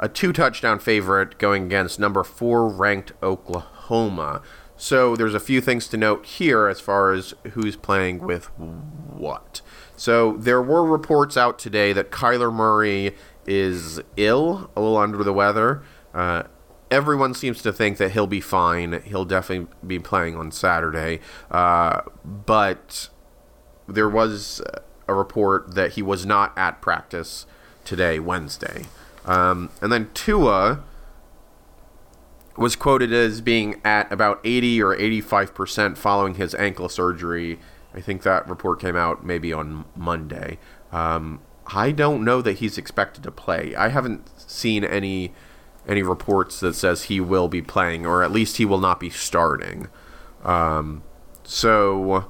a 0.00 0.08
two 0.08 0.32
touchdown 0.32 0.80
favorite 0.80 1.38
going 1.38 1.66
against 1.66 2.00
number 2.00 2.24
four 2.24 2.66
ranked 2.66 3.12
Oklahoma. 3.22 4.42
So 4.76 5.14
there's 5.14 5.34
a 5.34 5.38
few 5.38 5.60
things 5.60 5.86
to 5.90 5.96
note 5.96 6.26
here 6.26 6.66
as 6.66 6.80
far 6.80 7.12
as 7.12 7.34
who's 7.52 7.76
playing 7.76 8.18
with 8.18 8.46
what. 8.56 9.60
So 9.96 10.32
there 10.38 10.60
were 10.60 10.84
reports 10.84 11.36
out 11.36 11.60
today 11.60 11.92
that 11.92 12.10
Kyler 12.10 12.52
Murray 12.52 13.14
is 13.46 14.00
ill, 14.16 14.72
a 14.74 14.80
little 14.80 14.96
under 14.96 15.22
the 15.22 15.32
weather. 15.32 15.84
Uh, 16.12 16.42
everyone 16.90 17.34
seems 17.34 17.62
to 17.62 17.72
think 17.72 17.98
that 17.98 18.12
he'll 18.12 18.26
be 18.26 18.40
fine. 18.40 19.02
He'll 19.04 19.24
definitely 19.24 19.68
be 19.86 19.98
playing 19.98 20.36
on 20.36 20.50
Saturday. 20.50 21.20
Uh, 21.50 22.02
but 22.24 23.08
there 23.86 24.08
was 24.08 24.62
a 25.06 25.14
report 25.14 25.74
that 25.74 25.92
he 25.92 26.02
was 26.02 26.26
not 26.26 26.56
at 26.56 26.80
practice 26.80 27.46
today, 27.84 28.18
Wednesday. 28.18 28.84
Um, 29.24 29.70
and 29.80 29.92
then 29.92 30.10
Tua 30.14 30.82
was 32.56 32.74
quoted 32.74 33.12
as 33.12 33.40
being 33.40 33.80
at 33.84 34.10
about 34.12 34.40
80 34.44 34.82
or 34.82 34.96
85% 34.96 35.96
following 35.96 36.34
his 36.34 36.54
ankle 36.56 36.88
surgery. 36.88 37.58
I 37.94 38.00
think 38.00 38.22
that 38.22 38.48
report 38.48 38.80
came 38.80 38.96
out 38.96 39.24
maybe 39.24 39.52
on 39.52 39.84
Monday. 39.94 40.58
Um, 40.92 41.40
I 41.68 41.92
don't 41.92 42.24
know 42.24 42.42
that 42.42 42.54
he's 42.54 42.78
expected 42.78 43.22
to 43.24 43.30
play. 43.30 43.74
I 43.76 43.88
haven't 43.88 44.28
seen 44.50 44.84
any 44.84 45.32
any 45.88 46.02
reports 46.02 46.60
that 46.60 46.74
says 46.74 47.04
he 47.04 47.20
will 47.20 47.48
be 47.48 47.62
playing, 47.62 48.06
or 48.06 48.22
at 48.22 48.30
least 48.30 48.58
he 48.58 48.64
will 48.64 48.78
not 48.78 49.00
be 49.00 49.10
starting. 49.10 49.88
Um, 50.44 51.02
so, 51.42 52.26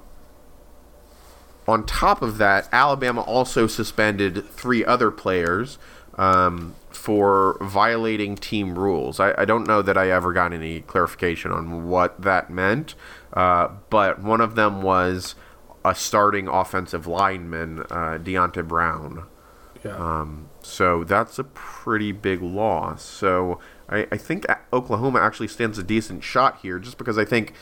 on 1.66 1.84
top 1.84 2.22
of 2.22 2.38
that, 2.38 2.68
Alabama 2.72 3.20
also 3.20 3.66
suspended 3.66 4.48
three 4.48 4.84
other 4.84 5.10
players 5.10 5.78
um, 6.16 6.74
for 6.90 7.58
violating 7.60 8.36
team 8.36 8.78
rules. 8.78 9.20
I, 9.20 9.34
I, 9.38 9.44
don't 9.44 9.66
know 9.66 9.82
that 9.82 9.96
I 9.96 10.10
ever 10.10 10.32
got 10.32 10.52
any 10.52 10.80
clarification 10.80 11.52
on 11.52 11.88
what 11.88 12.20
that 12.22 12.50
meant, 12.50 12.94
uh, 13.32 13.68
but 13.90 14.20
one 14.20 14.40
of 14.40 14.54
them 14.54 14.82
was 14.82 15.34
a 15.84 15.94
starting 15.94 16.48
offensive 16.48 17.06
lineman, 17.06 17.80
uh, 17.90 18.18
Deonte 18.18 18.66
Brown. 18.66 19.26
Yeah. 19.84 19.96
Um, 19.96 20.48
so 20.62 21.04
that's 21.04 21.38
a 21.38 21.44
pretty 21.44 22.12
big 22.12 22.42
loss. 22.42 23.02
So 23.02 23.58
I, 23.88 24.06
I 24.12 24.16
think 24.16 24.46
Oklahoma 24.72 25.20
actually 25.20 25.48
stands 25.48 25.78
a 25.78 25.82
decent 25.82 26.24
shot 26.24 26.58
here, 26.62 26.78
just 26.78 26.98
because 26.98 27.18
I 27.18 27.24
think 27.24 27.54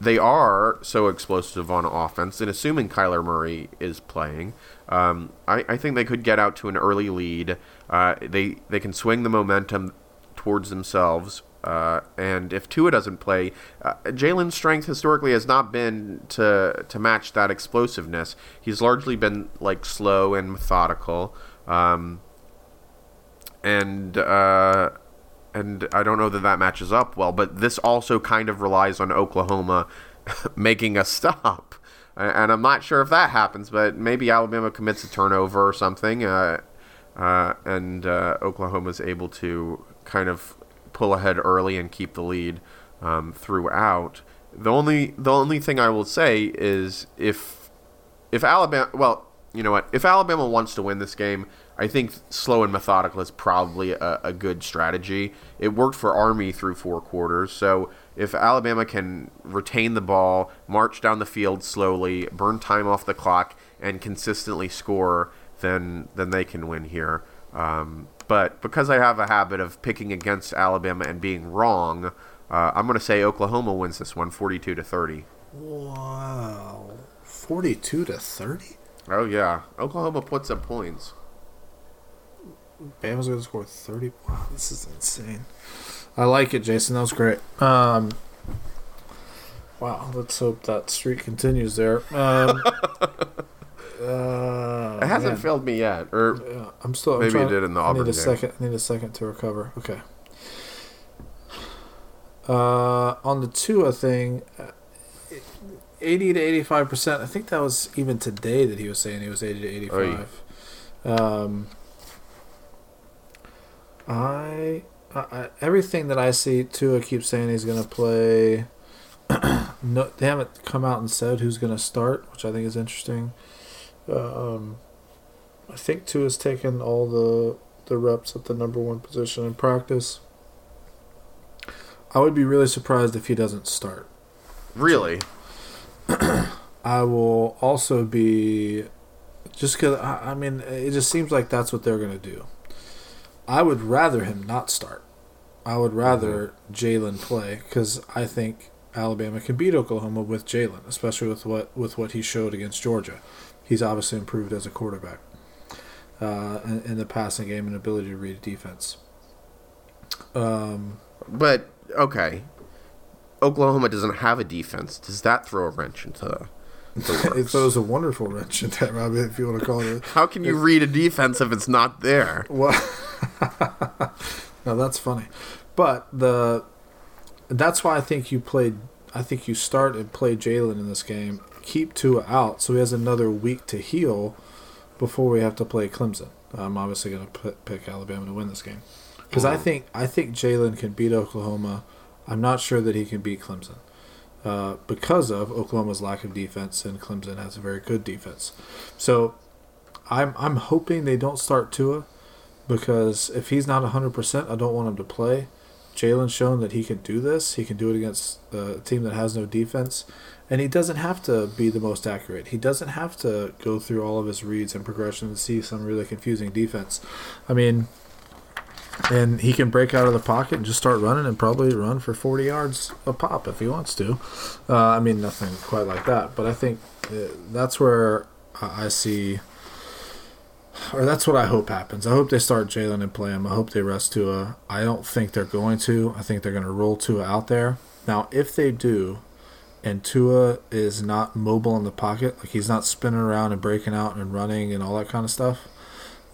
they 0.00 0.18
are 0.18 0.78
so 0.82 1.08
explosive 1.08 1.70
on 1.70 1.84
offense, 1.84 2.40
and 2.40 2.50
assuming 2.50 2.88
Kyler 2.88 3.24
Murray 3.24 3.70
is 3.78 4.00
playing, 4.00 4.54
um, 4.88 5.32
I, 5.46 5.64
I, 5.68 5.76
think 5.76 5.94
they 5.94 6.04
could 6.04 6.24
get 6.24 6.38
out 6.38 6.56
to 6.56 6.68
an 6.68 6.76
early 6.76 7.08
lead. 7.10 7.56
Uh, 7.88 8.16
they 8.20 8.56
they 8.68 8.80
can 8.80 8.92
swing 8.92 9.22
the 9.22 9.30
momentum 9.30 9.94
towards 10.34 10.70
themselves. 10.70 11.42
Uh, 11.64 12.00
and 12.18 12.52
if 12.52 12.68
Tua 12.68 12.90
doesn't 12.90 13.18
play, 13.18 13.52
uh, 13.82 13.94
Jalen's 14.04 14.54
strength 14.54 14.86
historically 14.86 15.32
has 15.32 15.46
not 15.46 15.72
been 15.72 16.20
to 16.28 16.84
to 16.86 16.98
match 16.98 17.32
that 17.32 17.50
explosiveness. 17.50 18.36
He's 18.60 18.80
largely 18.80 19.16
been 19.16 19.48
like 19.60 19.84
slow 19.84 20.34
and 20.34 20.52
methodical. 20.52 21.34
Um, 21.66 22.20
and 23.62 24.18
uh, 24.18 24.90
and 25.54 25.88
I 25.92 26.02
don't 26.02 26.18
know 26.18 26.28
that 26.28 26.42
that 26.42 26.58
matches 26.58 26.92
up 26.92 27.16
well. 27.16 27.32
But 27.32 27.60
this 27.60 27.78
also 27.78 28.20
kind 28.20 28.48
of 28.48 28.60
relies 28.60 29.00
on 29.00 29.10
Oklahoma 29.10 29.88
making 30.56 30.96
a 30.98 31.04
stop, 31.04 31.74
and 32.16 32.52
I'm 32.52 32.62
not 32.62 32.84
sure 32.84 33.00
if 33.00 33.08
that 33.08 33.30
happens. 33.30 33.70
But 33.70 33.96
maybe 33.96 34.30
Alabama 34.30 34.70
commits 34.70 35.02
a 35.02 35.10
turnover 35.10 35.66
or 35.66 35.72
something, 35.72 36.24
uh, 36.24 36.60
uh, 37.16 37.54
and 37.64 38.04
uh, 38.04 38.36
Oklahoma's 38.42 39.00
able 39.00 39.28
to 39.30 39.84
kind 40.04 40.28
of 40.28 40.56
pull 40.94 41.12
ahead 41.12 41.36
early 41.44 41.76
and 41.76 41.92
keep 41.92 42.14
the 42.14 42.22
lead 42.22 42.60
um, 43.02 43.34
throughout. 43.34 44.22
The 44.56 44.70
only 44.70 45.14
the 45.18 45.32
only 45.32 45.60
thing 45.60 45.78
I 45.78 45.90
will 45.90 46.06
say 46.06 46.52
is 46.54 47.06
if 47.18 47.70
if 48.32 48.42
Alabama 48.42 48.88
well 48.94 49.26
you 49.52 49.62
know 49.62 49.72
what 49.72 49.88
if 49.92 50.04
Alabama 50.06 50.48
wants 50.48 50.74
to 50.76 50.82
win 50.82 50.98
this 50.98 51.14
game 51.14 51.46
I 51.76 51.88
think 51.88 52.12
slow 52.30 52.62
and 52.62 52.72
methodical 52.72 53.20
is 53.20 53.30
probably 53.30 53.92
a, 53.92 54.20
a, 54.22 54.32
good 54.32 54.62
strategy. 54.62 55.32
It 55.58 55.68
worked 55.68 55.96
for 55.96 56.14
Army 56.14 56.52
through 56.52 56.76
four 56.76 57.00
quarters. 57.00 57.50
So 57.50 57.90
if 58.16 58.34
Alabama 58.34 58.84
can 58.84 59.30
retain 59.42 59.94
the 59.94 60.00
ball, 60.00 60.52
march 60.68 61.00
down 61.00 61.18
the 61.18 61.26
field 61.26 61.64
slowly, 61.64 62.28
burn 62.30 62.60
time 62.60 62.86
off 62.86 63.04
the 63.04 63.14
clock, 63.14 63.58
and 63.80 64.00
consistently 64.00 64.68
score, 64.68 65.32
then 65.60 66.08
then 66.14 66.30
they 66.30 66.44
can 66.44 66.68
win 66.68 66.84
here. 66.84 67.24
Um, 67.52 68.08
but 68.28 68.60
because 68.62 68.90
I 68.90 68.96
have 68.96 69.18
a 69.18 69.26
habit 69.26 69.60
of 69.60 69.80
picking 69.82 70.12
against 70.12 70.52
Alabama 70.52 71.04
and 71.06 71.20
being 71.20 71.46
wrong, 71.46 72.12
uh, 72.50 72.72
I'm 72.74 72.86
going 72.86 72.98
to 72.98 73.04
say 73.04 73.22
Oklahoma 73.22 73.72
wins 73.72 73.98
this 73.98 74.14
one, 74.14 74.30
42 74.30 74.74
to 74.74 74.82
30. 74.82 75.24
Wow, 75.52 76.90
42 77.22 78.04
to 78.06 78.18
30. 78.18 78.76
Oh 79.08 79.24
yeah, 79.24 79.62
Oklahoma 79.78 80.22
puts 80.22 80.50
up 80.50 80.62
points. 80.62 81.12
Bama's 83.02 83.28
going 83.28 83.38
to 83.38 83.44
score 83.44 83.64
30. 83.64 84.12
Wow, 84.28 84.46
this 84.52 84.72
is 84.72 84.86
insane. 84.92 85.44
I 86.16 86.24
like 86.24 86.54
it, 86.54 86.60
Jason. 86.60 86.94
That 86.94 87.02
was 87.02 87.12
great. 87.12 87.38
Um, 87.60 88.10
wow, 89.80 90.10
let's 90.14 90.38
hope 90.38 90.62
that 90.64 90.90
streak 90.90 91.20
continues 91.20 91.76
there. 91.76 92.02
Um, 92.14 92.62
uh, 94.00 94.98
it 95.02 95.06
hasn't 95.06 95.34
man. 95.34 95.42
failed 95.42 95.64
me 95.64 95.78
yet, 95.78 96.08
or 96.12 96.40
yeah, 96.48 96.70
I'm 96.82 96.94
still. 96.94 97.14
I'm 97.14 97.20
maybe 97.20 97.32
trying, 97.32 97.46
it 97.46 97.50
did 97.50 97.64
in 97.64 97.74
the 97.74 97.80
Auburn 97.80 98.02
I 98.02 98.04
need 98.04 98.10
a 98.10 98.12
game. 98.12 98.24
second. 98.24 98.52
I 98.58 98.64
need 98.64 98.74
a 98.74 98.78
second 98.78 99.12
to 99.14 99.26
recover. 99.26 99.72
Okay. 99.78 100.00
Uh, 102.48 103.14
on 103.24 103.40
the 103.40 103.46
Tua 103.46 103.92
thing, 103.92 104.42
uh, 104.58 104.72
80 106.00 106.34
to 106.34 106.40
85 106.40 106.88
percent. 106.88 107.22
I 107.22 107.26
think 107.26 107.48
that 107.48 107.60
was 107.60 107.90
even 107.96 108.18
today 108.18 108.66
that 108.66 108.78
he 108.78 108.88
was 108.88 108.98
saying 108.98 109.22
he 109.22 109.28
was 109.28 109.42
80 109.42 109.60
to 109.60 109.68
85. 109.68 110.42
Um, 111.04 111.68
I, 114.06 114.82
I, 115.14 115.48
everything 115.60 116.08
that 116.08 116.18
I 116.18 116.30
see, 116.30 116.64
Tua 116.64 117.00
keeps 117.00 117.28
saying 117.28 117.48
he's 117.48 117.64
going 117.64 117.82
to 117.82 117.88
play. 117.88 118.66
no, 119.82 120.10
they 120.18 120.26
haven't 120.26 120.64
come 120.64 120.84
out 120.84 120.98
and 120.98 121.10
said 121.10 121.40
who's 121.40 121.58
going 121.58 121.72
to 121.74 121.82
start, 121.82 122.30
which 122.32 122.44
I 122.44 122.52
think 122.52 122.66
is 122.66 122.76
interesting. 122.76 123.32
Um, 124.08 124.76
I 125.68 125.76
think 125.76 126.06
Tua's 126.06 126.36
taken 126.36 126.80
all 126.80 127.08
the 127.08 127.56
the 127.86 127.98
reps 127.98 128.34
at 128.34 128.46
the 128.46 128.54
number 128.54 128.80
one 128.80 129.00
position 129.00 129.44
in 129.44 129.54
practice. 129.54 130.20
I 132.14 132.20
would 132.20 132.34
be 132.34 132.44
really 132.44 132.66
surprised 132.66 133.16
if 133.16 133.26
he 133.26 133.34
doesn't 133.34 133.66
start. 133.66 134.08
Really? 134.74 135.20
I 136.08 137.02
will 137.02 137.56
also 137.60 138.04
be 138.04 138.84
just 139.56 139.76
because 139.76 139.98
I, 139.98 140.30
I 140.30 140.34
mean 140.34 140.60
it 140.60 140.92
just 140.92 141.10
seems 141.10 141.30
like 141.30 141.48
that's 141.48 141.72
what 141.72 141.82
they're 141.82 141.98
going 141.98 142.18
to 142.18 142.30
do. 142.30 142.46
I 143.46 143.62
would 143.62 143.82
rather 143.82 144.24
him 144.24 144.42
not 144.44 144.70
start. 144.70 145.02
I 145.66 145.76
would 145.76 145.94
rather 145.94 146.48
mm-hmm. 146.48 146.74
Jalen 146.74 147.18
play 147.20 147.60
because 147.64 148.02
I 148.14 148.26
think 148.26 148.70
Alabama 148.94 149.40
can 149.40 149.56
beat 149.56 149.74
Oklahoma 149.74 150.22
with 150.22 150.46
Jalen, 150.46 150.86
especially 150.86 151.28
with 151.28 151.44
what 151.44 151.76
with 151.76 151.98
what 151.98 152.12
he 152.12 152.22
showed 152.22 152.54
against 152.54 152.82
Georgia. 152.82 153.20
He's 153.64 153.82
obviously 153.82 154.18
improved 154.18 154.52
as 154.52 154.66
a 154.66 154.70
quarterback 154.70 155.18
uh, 156.20 156.60
in, 156.64 156.82
in, 156.82 156.96
the 156.98 157.06
passing 157.06 157.48
game 157.48 157.66
and 157.66 157.74
ability 157.74 158.08
to 158.08 158.16
read 158.16 158.42
defense. 158.42 158.98
Um, 160.34 161.00
but 161.26 161.70
okay, 161.96 162.42
Oklahoma 163.42 163.88
doesn't 163.88 164.16
have 164.16 164.38
a 164.38 164.44
defense. 164.44 164.98
Does 164.98 165.22
that 165.22 165.46
throw 165.46 165.64
a 165.66 165.70
wrench 165.70 166.04
into 166.04 166.48
it 166.96 167.44
throws 167.44 167.74
a 167.74 167.82
wonderful 167.82 168.28
wrench 168.28 168.62
in 168.62 168.70
that, 168.70 168.92
Robbie, 168.92 169.18
if 169.18 169.36
you 169.36 169.48
want 169.48 169.58
to 169.58 169.66
call 169.66 169.80
it. 169.80 170.04
How 170.14 170.26
can 170.28 170.44
you 170.44 170.56
read 170.56 170.80
a 170.80 170.86
defense 170.86 171.40
if 171.40 171.52
it's 171.52 171.68
not 171.68 172.00
there? 172.00 172.46
Well, 172.54 172.80
no, 174.64 174.76
that's 174.76 174.98
funny, 174.98 175.26
but 175.76 176.06
the 176.12 176.64
that's 177.48 177.82
why 177.82 177.96
I 177.96 178.00
think 178.00 178.30
you 178.30 178.38
played. 178.38 178.76
I 179.14 179.22
think 179.22 179.48
you 179.48 179.54
start 179.54 179.96
and 179.96 180.12
play 180.12 180.36
Jalen 180.36 180.72
in 180.72 180.88
this 180.88 181.02
game. 181.02 181.40
Keep 181.64 181.94
Tua 181.94 182.24
out, 182.28 182.62
so 182.62 182.74
he 182.74 182.78
has 182.78 182.92
another 182.92 183.30
week 183.30 183.66
to 183.66 183.78
heal 183.78 184.36
before 184.98 185.30
we 185.30 185.40
have 185.40 185.56
to 185.56 185.64
play 185.64 185.88
Clemson. 185.88 186.28
I'm 186.52 186.76
obviously 186.76 187.10
going 187.10 187.26
to 187.26 187.52
pick 187.64 187.88
Alabama 187.88 188.26
to 188.26 188.32
win 188.32 188.48
this 188.48 188.62
game 188.62 188.82
because 189.28 189.44
I 189.44 189.56
think 189.56 189.86
I 189.92 190.06
think 190.06 190.34
Jalen 190.34 190.78
can 190.78 190.92
beat 190.92 191.12
Oklahoma. 191.12 191.82
I'm 192.28 192.40
not 192.40 192.60
sure 192.60 192.80
that 192.80 192.94
he 192.94 193.04
can 193.04 193.20
beat 193.20 193.40
Clemson. 193.40 193.76
Uh, 194.44 194.76
because 194.86 195.30
of 195.30 195.50
Oklahoma's 195.50 196.02
lack 196.02 196.22
of 196.22 196.34
defense, 196.34 196.84
and 196.84 197.00
Clemson 197.00 197.38
has 197.38 197.56
a 197.56 197.60
very 197.60 197.80
good 197.80 198.04
defense. 198.04 198.52
So 198.98 199.34
I'm 200.10 200.34
I'm 200.38 200.56
hoping 200.56 201.04
they 201.04 201.16
don't 201.16 201.38
start 201.38 201.72
Tua 201.72 202.04
because 202.68 203.30
if 203.30 203.50
he's 203.50 203.66
not 203.66 203.82
100%, 203.82 204.50
I 204.50 204.54
don't 204.54 204.74
want 204.74 204.88
him 204.88 204.96
to 204.96 205.04
play. 205.04 205.48
Jalen's 205.94 206.32
shown 206.32 206.60
that 206.60 206.72
he 206.72 206.82
can 206.82 206.98
do 206.98 207.20
this. 207.20 207.54
He 207.54 207.64
can 207.64 207.76
do 207.76 207.90
it 207.90 207.96
against 207.96 208.38
a 208.52 208.80
team 208.80 209.02
that 209.04 209.14
has 209.14 209.36
no 209.36 209.46
defense. 209.46 210.04
And 210.50 210.60
he 210.60 210.68
doesn't 210.68 210.96
have 210.96 211.22
to 211.22 211.46
be 211.46 211.70
the 211.70 211.80
most 211.80 212.06
accurate. 212.06 212.48
He 212.48 212.58
doesn't 212.58 212.88
have 212.88 213.16
to 213.18 213.54
go 213.62 213.78
through 213.78 214.04
all 214.04 214.18
of 214.18 214.26
his 214.26 214.44
reads 214.44 214.74
and 214.74 214.84
progression 214.84 215.28
and 215.28 215.38
see 215.38 215.62
some 215.62 215.84
really 215.84 216.04
confusing 216.04 216.50
defense. 216.50 217.00
I 217.48 217.54
mean, 217.54 217.88
and 219.10 219.40
he 219.40 219.52
can 219.52 219.70
break 219.70 219.94
out 219.94 220.06
of 220.06 220.12
the 220.12 220.18
pocket 220.18 220.56
and 220.56 220.66
just 220.66 220.78
start 220.78 221.00
running 221.00 221.26
and 221.26 221.38
probably 221.38 221.74
run 221.74 221.98
for 221.98 222.14
40 222.14 222.44
yards 222.44 222.92
a 223.06 223.12
pop 223.12 223.48
if 223.48 223.58
he 223.58 223.66
wants 223.66 223.94
to. 223.96 224.18
Uh, 224.68 224.76
I 224.76 225.00
mean, 225.00 225.20
nothing 225.20 225.54
quite 225.62 225.86
like 225.86 226.04
that, 226.06 226.36
but 226.36 226.46
I 226.46 226.52
think 226.52 226.78
uh, 227.10 227.28
that's 227.50 227.80
where 227.80 228.26
I 228.60 228.84
I 228.84 228.88
see, 228.88 229.40
or 230.92 231.04
that's 231.04 231.26
what 231.26 231.36
I 231.36 231.46
hope 231.46 231.68
happens. 231.68 232.06
I 232.06 232.10
hope 232.10 232.30
they 232.30 232.38
start 232.38 232.68
Jalen 232.68 233.02
and 233.02 233.12
play 233.12 233.30
him. 233.30 233.46
I 233.46 233.50
hope 233.50 233.70
they 233.70 233.82
rest 233.82 234.12
Tua. 234.12 234.56
I 234.70 234.84
don't 234.84 235.06
think 235.06 235.32
they're 235.32 235.44
going 235.44 235.78
to. 235.80 236.14
I 236.16 236.22
think 236.22 236.42
they're 236.42 236.52
going 236.52 236.64
to 236.64 236.70
roll 236.70 236.96
Tua 236.96 237.24
out 237.24 237.48
there. 237.48 237.78
Now, 238.06 238.28
if 238.30 238.54
they 238.54 238.70
do, 238.70 239.18
and 239.84 240.02
Tua 240.02 240.58
is 240.70 241.02
not 241.02 241.36
mobile 241.36 241.76
in 241.76 241.84
the 241.84 241.92
pocket, 241.92 242.38
like 242.38 242.48
he's 242.48 242.68
not 242.68 242.86
spinning 242.86 243.20
around 243.20 243.52
and 243.52 243.60
breaking 243.60 243.94
out 243.94 244.16
and 244.16 244.32
running 244.32 244.72
and 244.72 244.82
all 244.82 244.96
that 244.96 245.08
kind 245.08 245.24
of 245.24 245.30
stuff, 245.30 245.68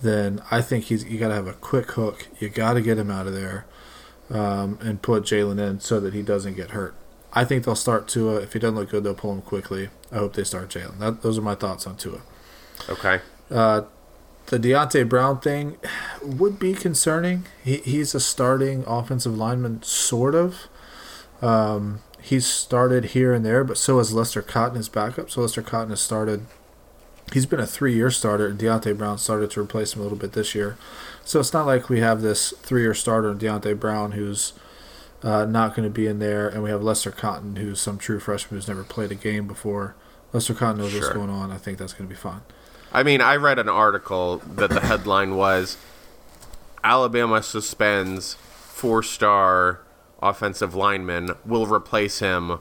then 0.01 0.41
I 0.53 0.63
think 0.63 0.85
he's 0.85 1.05
you 1.05 1.19
got 1.19 1.29
to 1.29 1.35
have 1.35 1.49
a 1.49 1.55
quick 1.55 1.91
hook. 1.93 2.29
You 2.39 2.49
got 2.49 2.75
to 2.75 2.81
get 2.81 2.97
him 2.97 3.11
out 3.11 3.27
of 3.27 3.35
there 3.35 3.67
um, 4.31 4.79
and 4.81 5.03
put 5.03 5.25
Jalen 5.25 5.59
in 5.59 5.81
so 5.81 5.99
that 5.99 6.15
he 6.15 6.23
doesn't 6.23 6.55
get 6.55 6.71
hurt. 6.71 6.95
I 7.33 7.45
think 7.45 7.65
they'll 7.65 7.75
start 7.75 8.07
Tua. 8.07 8.37
If 8.37 8.53
he 8.53 8.61
doesn't 8.61 8.77
look 8.77 8.91
good, 8.91 9.03
they'll 9.03 9.15
pull 9.15 9.33
him 9.33 9.43
quickly. 9.43 9.91
I 10.13 10.17
hope 10.17 10.35
they 10.35 10.45
start 10.45 10.69
Jalen. 10.69 10.99
That, 11.01 11.23
those 11.23 11.37
are 11.37 11.43
my 11.43 11.57
thoughts 11.57 11.87
on 11.87 11.97
Tua. 11.97 12.21
Okay. 12.89 13.21
Uh, 13.51 13.83
the 14.47 14.59
Deonte 14.59 15.09
Brown 15.09 15.41
thing 15.41 15.77
would 16.23 16.59
be 16.59 16.73
concerning. 16.73 17.47
He, 17.63 17.79
he's 17.79 18.15
a 18.15 18.21
starting 18.21 18.85
offensive 18.87 19.37
lineman, 19.37 19.83
sort 19.83 20.35
of. 20.35 20.69
Um, 21.43 22.01
he's 22.23 22.47
started 22.47 23.07
here 23.07 23.33
and 23.33 23.45
there, 23.45 23.65
but 23.65 23.79
so 23.79 23.99
has 23.99 24.13
Lester 24.13 24.43
Cotton, 24.43 24.77
his 24.77 24.89
backup. 24.89 25.31
So 25.31 25.41
Lester 25.41 25.63
Cotton 25.63 25.91
has 25.91 26.01
started. 26.01 26.47
He's 27.33 27.47
been 27.47 27.61
a 27.61 27.67
three-year 27.67 28.11
starter, 28.11 28.49
and 28.49 28.59
Deonte 28.59 28.97
Brown 28.99 29.19
started 29.19 29.51
to 29.53 29.61
replace 29.61 29.95
him 29.95 30.01
a 30.01 30.03
little 30.03 30.19
bit 30.19 30.33
this 30.33 30.55
year. 30.55 30.77
So 31.25 31.39
it's 31.39 31.53
not 31.53 31.67
like 31.67 31.89
we 31.89 32.01
have 32.01 32.23
this 32.23 32.53
three-year 32.63 32.95
starter, 32.95 33.35
Deonte 33.35 33.79
Brown, 33.79 34.13
who's 34.13 34.53
uh, 35.23 35.45
not 35.45 35.77
going 35.77 35.87
to 35.87 35.93
be 35.93 36.07
in 36.07 36.19
there, 36.19 36.49
and 36.49 36.63
we 36.63 36.71
have 36.71 36.83
Lester 36.83 37.11
Cotton, 37.11 37.57
who's 37.57 37.81
some 37.81 37.99
true 37.99 38.19
freshman 38.19 38.59
who's 38.59 38.69
never 38.69 38.83
played 38.83 39.13
a 39.13 39.15
game 39.15 39.47
before. 39.47 39.95
Lester 40.33 40.55
Cotton 40.55 40.79
knows 40.79 40.95
what's 40.95 41.09
going 41.11 41.31
on. 41.31 41.51
I 41.51 41.59
think 41.59 41.79
that's 41.79 41.93
going 41.93 42.09
to 42.09 42.15
be 42.15 42.19
fine. 42.19 42.41
I 42.93 43.03
mean, 43.03 43.21
I 43.21 43.37
read 43.37 43.59
an 43.59 43.69
article 43.69 44.39
that 44.39 44.71
the 44.71 44.81
headline 44.81 45.37
was 45.37 45.77
Alabama 46.83 47.43
suspends 47.43 48.35
four 48.35 49.03
star 49.03 49.81
offensive 50.23 50.75
lineman, 50.75 51.31
will 51.45 51.67
replace 51.67 52.19
him 52.21 52.59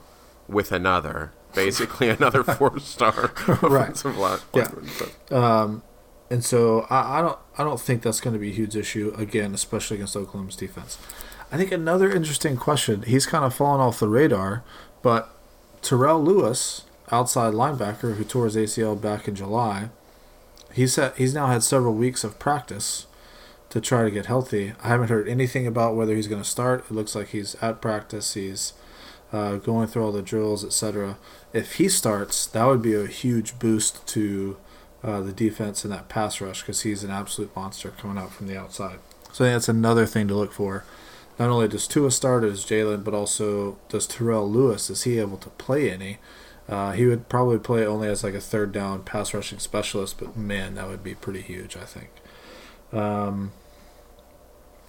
with 0.48 0.72
another. 0.72 1.32
Basically, 1.56 2.10
another 2.20 2.44
four 2.44 2.80
star 2.80 3.32
Right. 3.62 3.90
offensive 3.90 4.18
li- 4.18 4.38
Yeah. 4.54 4.64
lineman. 4.64 4.88
So- 5.30 5.38
um, 5.42 5.84
And 6.32 6.46
so 6.46 6.86
I, 6.92 7.20
I 7.20 7.22
don't 7.22 7.40
I 7.58 7.64
don't 7.64 7.80
think 7.80 8.04
that's 8.04 8.22
going 8.22 8.34
to 8.36 8.40
be 8.40 8.52
a 8.52 8.54
huge 8.54 8.76
issue 8.76 9.14
again, 9.18 9.54
especially 9.56 9.96
against 9.98 10.16
Oklahoma's 10.16 10.56
defense. 10.56 10.98
I 11.52 11.58
think 11.58 11.72
another 11.72 12.12
interesting 12.12 12.56
question. 12.56 13.02
He's 13.02 13.26
kind 13.26 13.44
of 13.44 13.56
fallen 13.56 13.82
off 13.82 14.00
the 14.00 14.08
radar, 14.08 14.64
but 15.02 15.30
Terrell 15.82 16.24
Lewis, 16.24 16.84
outside 17.12 17.56
linebacker 17.56 18.16
who 18.18 18.24
tore 18.24 18.46
his 18.46 18.56
ACL 18.56 18.96
back 19.02 19.28
in 19.28 19.34
July, 19.34 19.90
he's 20.72 20.96
had, 20.98 21.14
he's 21.16 21.34
now 21.34 21.48
had 21.48 21.64
several 21.64 21.96
weeks 21.96 22.24
of 22.24 22.38
practice 22.38 23.08
to 23.70 23.80
try 23.80 24.04
to 24.04 24.12
get 24.12 24.26
healthy. 24.26 24.74
I 24.84 24.88
haven't 24.88 25.10
heard 25.10 25.28
anything 25.28 25.68
about 25.68 25.96
whether 25.96 26.16
he's 26.16 26.28
going 26.28 26.42
to 26.42 26.48
start. 26.48 26.86
It 26.90 26.94
looks 26.94 27.16
like 27.16 27.30
he's 27.30 27.56
at 27.56 27.82
practice. 27.82 28.34
He's 28.34 28.74
uh, 29.32 29.58
going 29.58 29.88
through 29.88 30.04
all 30.04 30.12
the 30.12 30.22
drills, 30.22 30.66
etc. 30.66 31.18
If 31.54 31.76
he 31.76 31.88
starts, 31.88 32.48
that 32.48 32.66
would 32.66 32.82
be 32.82 32.96
a 32.96 33.06
huge 33.06 33.60
boost 33.60 34.06
to 34.08 34.58
uh, 35.04 35.22
the 35.22 35.32
defense 35.32 35.84
and 35.84 35.94
that 35.94 36.10
pass 36.10 36.42
rush 36.42 36.62
because 36.62 36.82
he's 36.82 37.04
an 37.04 37.12
absolute 37.12 37.56
monster 37.56 37.92
coming 37.92 38.18
out 38.18 38.34
from 38.34 38.48
the 38.48 38.58
outside. 38.58 39.00
So 39.32 39.44
that's 39.44 39.70
another 39.70 40.06
thing 40.06 40.28
to 40.28 40.36
look 40.36 40.52
for. 40.52 40.84
Not 41.38 41.50
only 41.50 41.68
does 41.68 41.88
Tua 41.88 42.12
start 42.12 42.44
as 42.44 42.66
Jalen, 42.66 43.04
but 43.04 43.14
also 43.14 43.78
does 43.88 44.08
Terrell 44.08 44.50
Lewis. 44.50 44.90
Is 44.90 45.04
he 45.04 45.20
able 45.20 45.38
to 45.38 45.50
play 45.52 45.90
any? 45.90 46.18
Uh, 46.68 46.92
he 46.92 47.06
would 47.06 47.30
probably 47.30 47.58
play 47.58 47.86
only 47.86 48.08
as 48.08 48.24
like 48.24 48.34
a 48.34 48.42
third 48.42 48.72
down 48.72 49.04
pass 49.04 49.34
rushing 49.34 49.60
specialist, 49.60 50.20
but 50.20 50.36
man, 50.36 50.76
that 50.76 50.88
would 50.88 51.04
be 51.04 51.16
pretty 51.16 51.42
huge. 51.42 51.78
I 51.78 51.86
think. 51.86 52.10
Um, 52.92 53.52